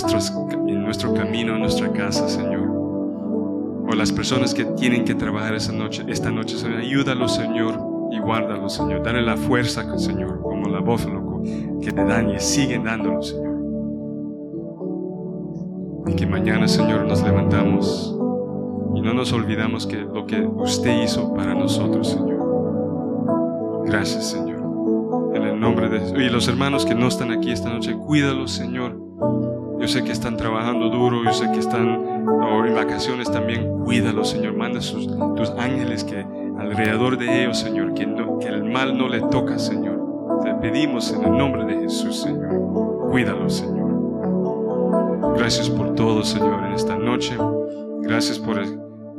nuestros, 0.03 0.33
en 0.67 0.83
nuestro 0.83 1.15
camino, 1.15 1.55
en 1.55 1.61
nuestra 1.61 1.91
casa, 1.93 2.29
Señor. 2.29 2.69
O 3.89 3.95
las 3.95 4.13
personas 4.13 4.53
que 4.53 4.65
tienen 4.65 5.05
que 5.05 5.15
trabajar 5.15 5.55
esta 5.55 5.73
noche, 5.73 6.05
esta 6.09 6.31
noche, 6.31 6.59
Señor, 6.59 6.81
ayúdalos, 6.81 7.35
Señor 7.35 7.81
y 8.11 8.19
guárdalo, 8.19 8.69
Señor. 8.69 9.03
Dale 9.03 9.23
la 9.23 9.37
fuerza, 9.37 9.99
Señor, 9.99 10.43
como 10.43 10.69
la 10.69 10.81
voz 10.81 11.07
que 11.81 11.93
te 11.93 12.05
dan 12.05 12.31
y 12.31 12.39
siguen 12.41 12.85
dándolo, 12.85 13.23
Señor. 13.23 13.57
Y 16.09 16.15
que 16.15 16.27
mañana, 16.27 16.69
Señor, 16.69 17.07
nos 17.07 17.23
levantamos 17.23 18.15
y 18.95 19.01
no 19.01 19.15
nos 19.15 19.33
olvidamos 19.33 19.87
que 19.87 19.97
lo 19.97 20.27
que 20.27 20.41
usted 20.41 21.05
hizo 21.05 21.33
para 21.35 21.55
nosotros, 21.55 22.11
Señor. 22.11 23.85
Gracias, 23.87 24.31
Señor. 24.31 25.33
En 25.35 25.43
el 25.43 25.59
nombre 25.59 25.89
de 25.89 26.23
Y 26.23 26.29
los 26.29 26.49
hermanos 26.49 26.85
que 26.85 26.95
no 26.95 27.09
están 27.09 27.31
aquí 27.31 27.51
esta 27.51 27.71
noche, 27.71 27.95
cuídalos, 27.95 28.51
Señor. 28.53 29.07
Yo 29.79 29.89
sé 29.89 30.03
que 30.03 30.13
están 30.13 30.37
trabajando 30.37 30.89
duro, 30.89 31.23
yo 31.25 31.33
sé 31.33 31.51
que 31.53 31.59
están 31.59 31.87
en 32.67 32.75
vacaciones 32.75 33.31
también. 33.31 33.79
Cuídalos, 33.85 34.31
Señor. 34.31 34.55
Manda 34.55 34.81
tus 34.81 35.51
ángeles 35.59 36.03
que 36.05 36.25
alrededor 36.59 37.19
de 37.19 37.43
ellos, 37.43 37.59
Señor, 37.59 37.95
que, 37.95 38.05
el 38.05 38.65
mal 38.65 38.97
no 38.97 39.09
le 39.09 39.21
toca, 39.21 39.59
Señor. 39.59 40.41
Te 40.43 40.55
pedimos 40.55 41.13
en 41.13 41.25
el 41.25 41.37
nombre 41.37 41.65
de 41.65 41.83
Jesús, 41.83 42.23
Señor. 42.23 43.11
Cuídalo, 43.11 43.49
Señor. 43.49 43.87
Gracias 45.37 45.69
por 45.69 45.95
todo, 45.95 46.23
Señor, 46.23 46.65
en 46.65 46.73
esta 46.73 46.97
noche. 46.97 47.37
Gracias 48.03 48.39
por 48.39 48.61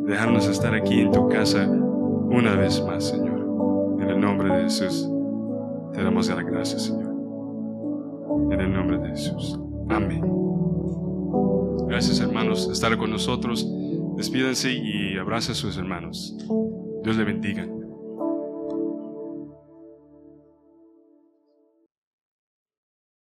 dejarnos 0.06 0.48
estar 0.48 0.74
aquí 0.74 1.02
en 1.02 1.12
tu 1.12 1.28
casa 1.30 1.67
una 1.67 2.56
vez 2.56 2.84
más, 2.86 3.06
Señor. 3.06 3.98
En 4.00 4.10
el 4.10 4.20
nombre 4.20 4.56
de 4.56 4.63
Jesús, 4.63 5.10
te 5.93 6.04
damos 6.04 6.30
las 6.30 6.46
gracias, 6.46 6.86
Señor. 6.86 7.13
En 8.52 8.60
el 8.60 8.74
nombre 8.74 8.98
de 8.98 9.10
Jesús. 9.10 9.60
Amén. 9.89 10.47
Gracias, 11.88 12.19
hermanos, 12.19 12.69
estar 12.71 12.97
con 12.97 13.12
nosotros. 13.12 13.65
Despídense 14.17 14.71
y 14.73 15.17
abracen 15.17 15.54
a 15.54 15.56
sus 15.56 15.78
hermanos. 15.78 16.36
Dios 17.04 17.15
le 17.15 17.23
bendiga. 17.23 17.67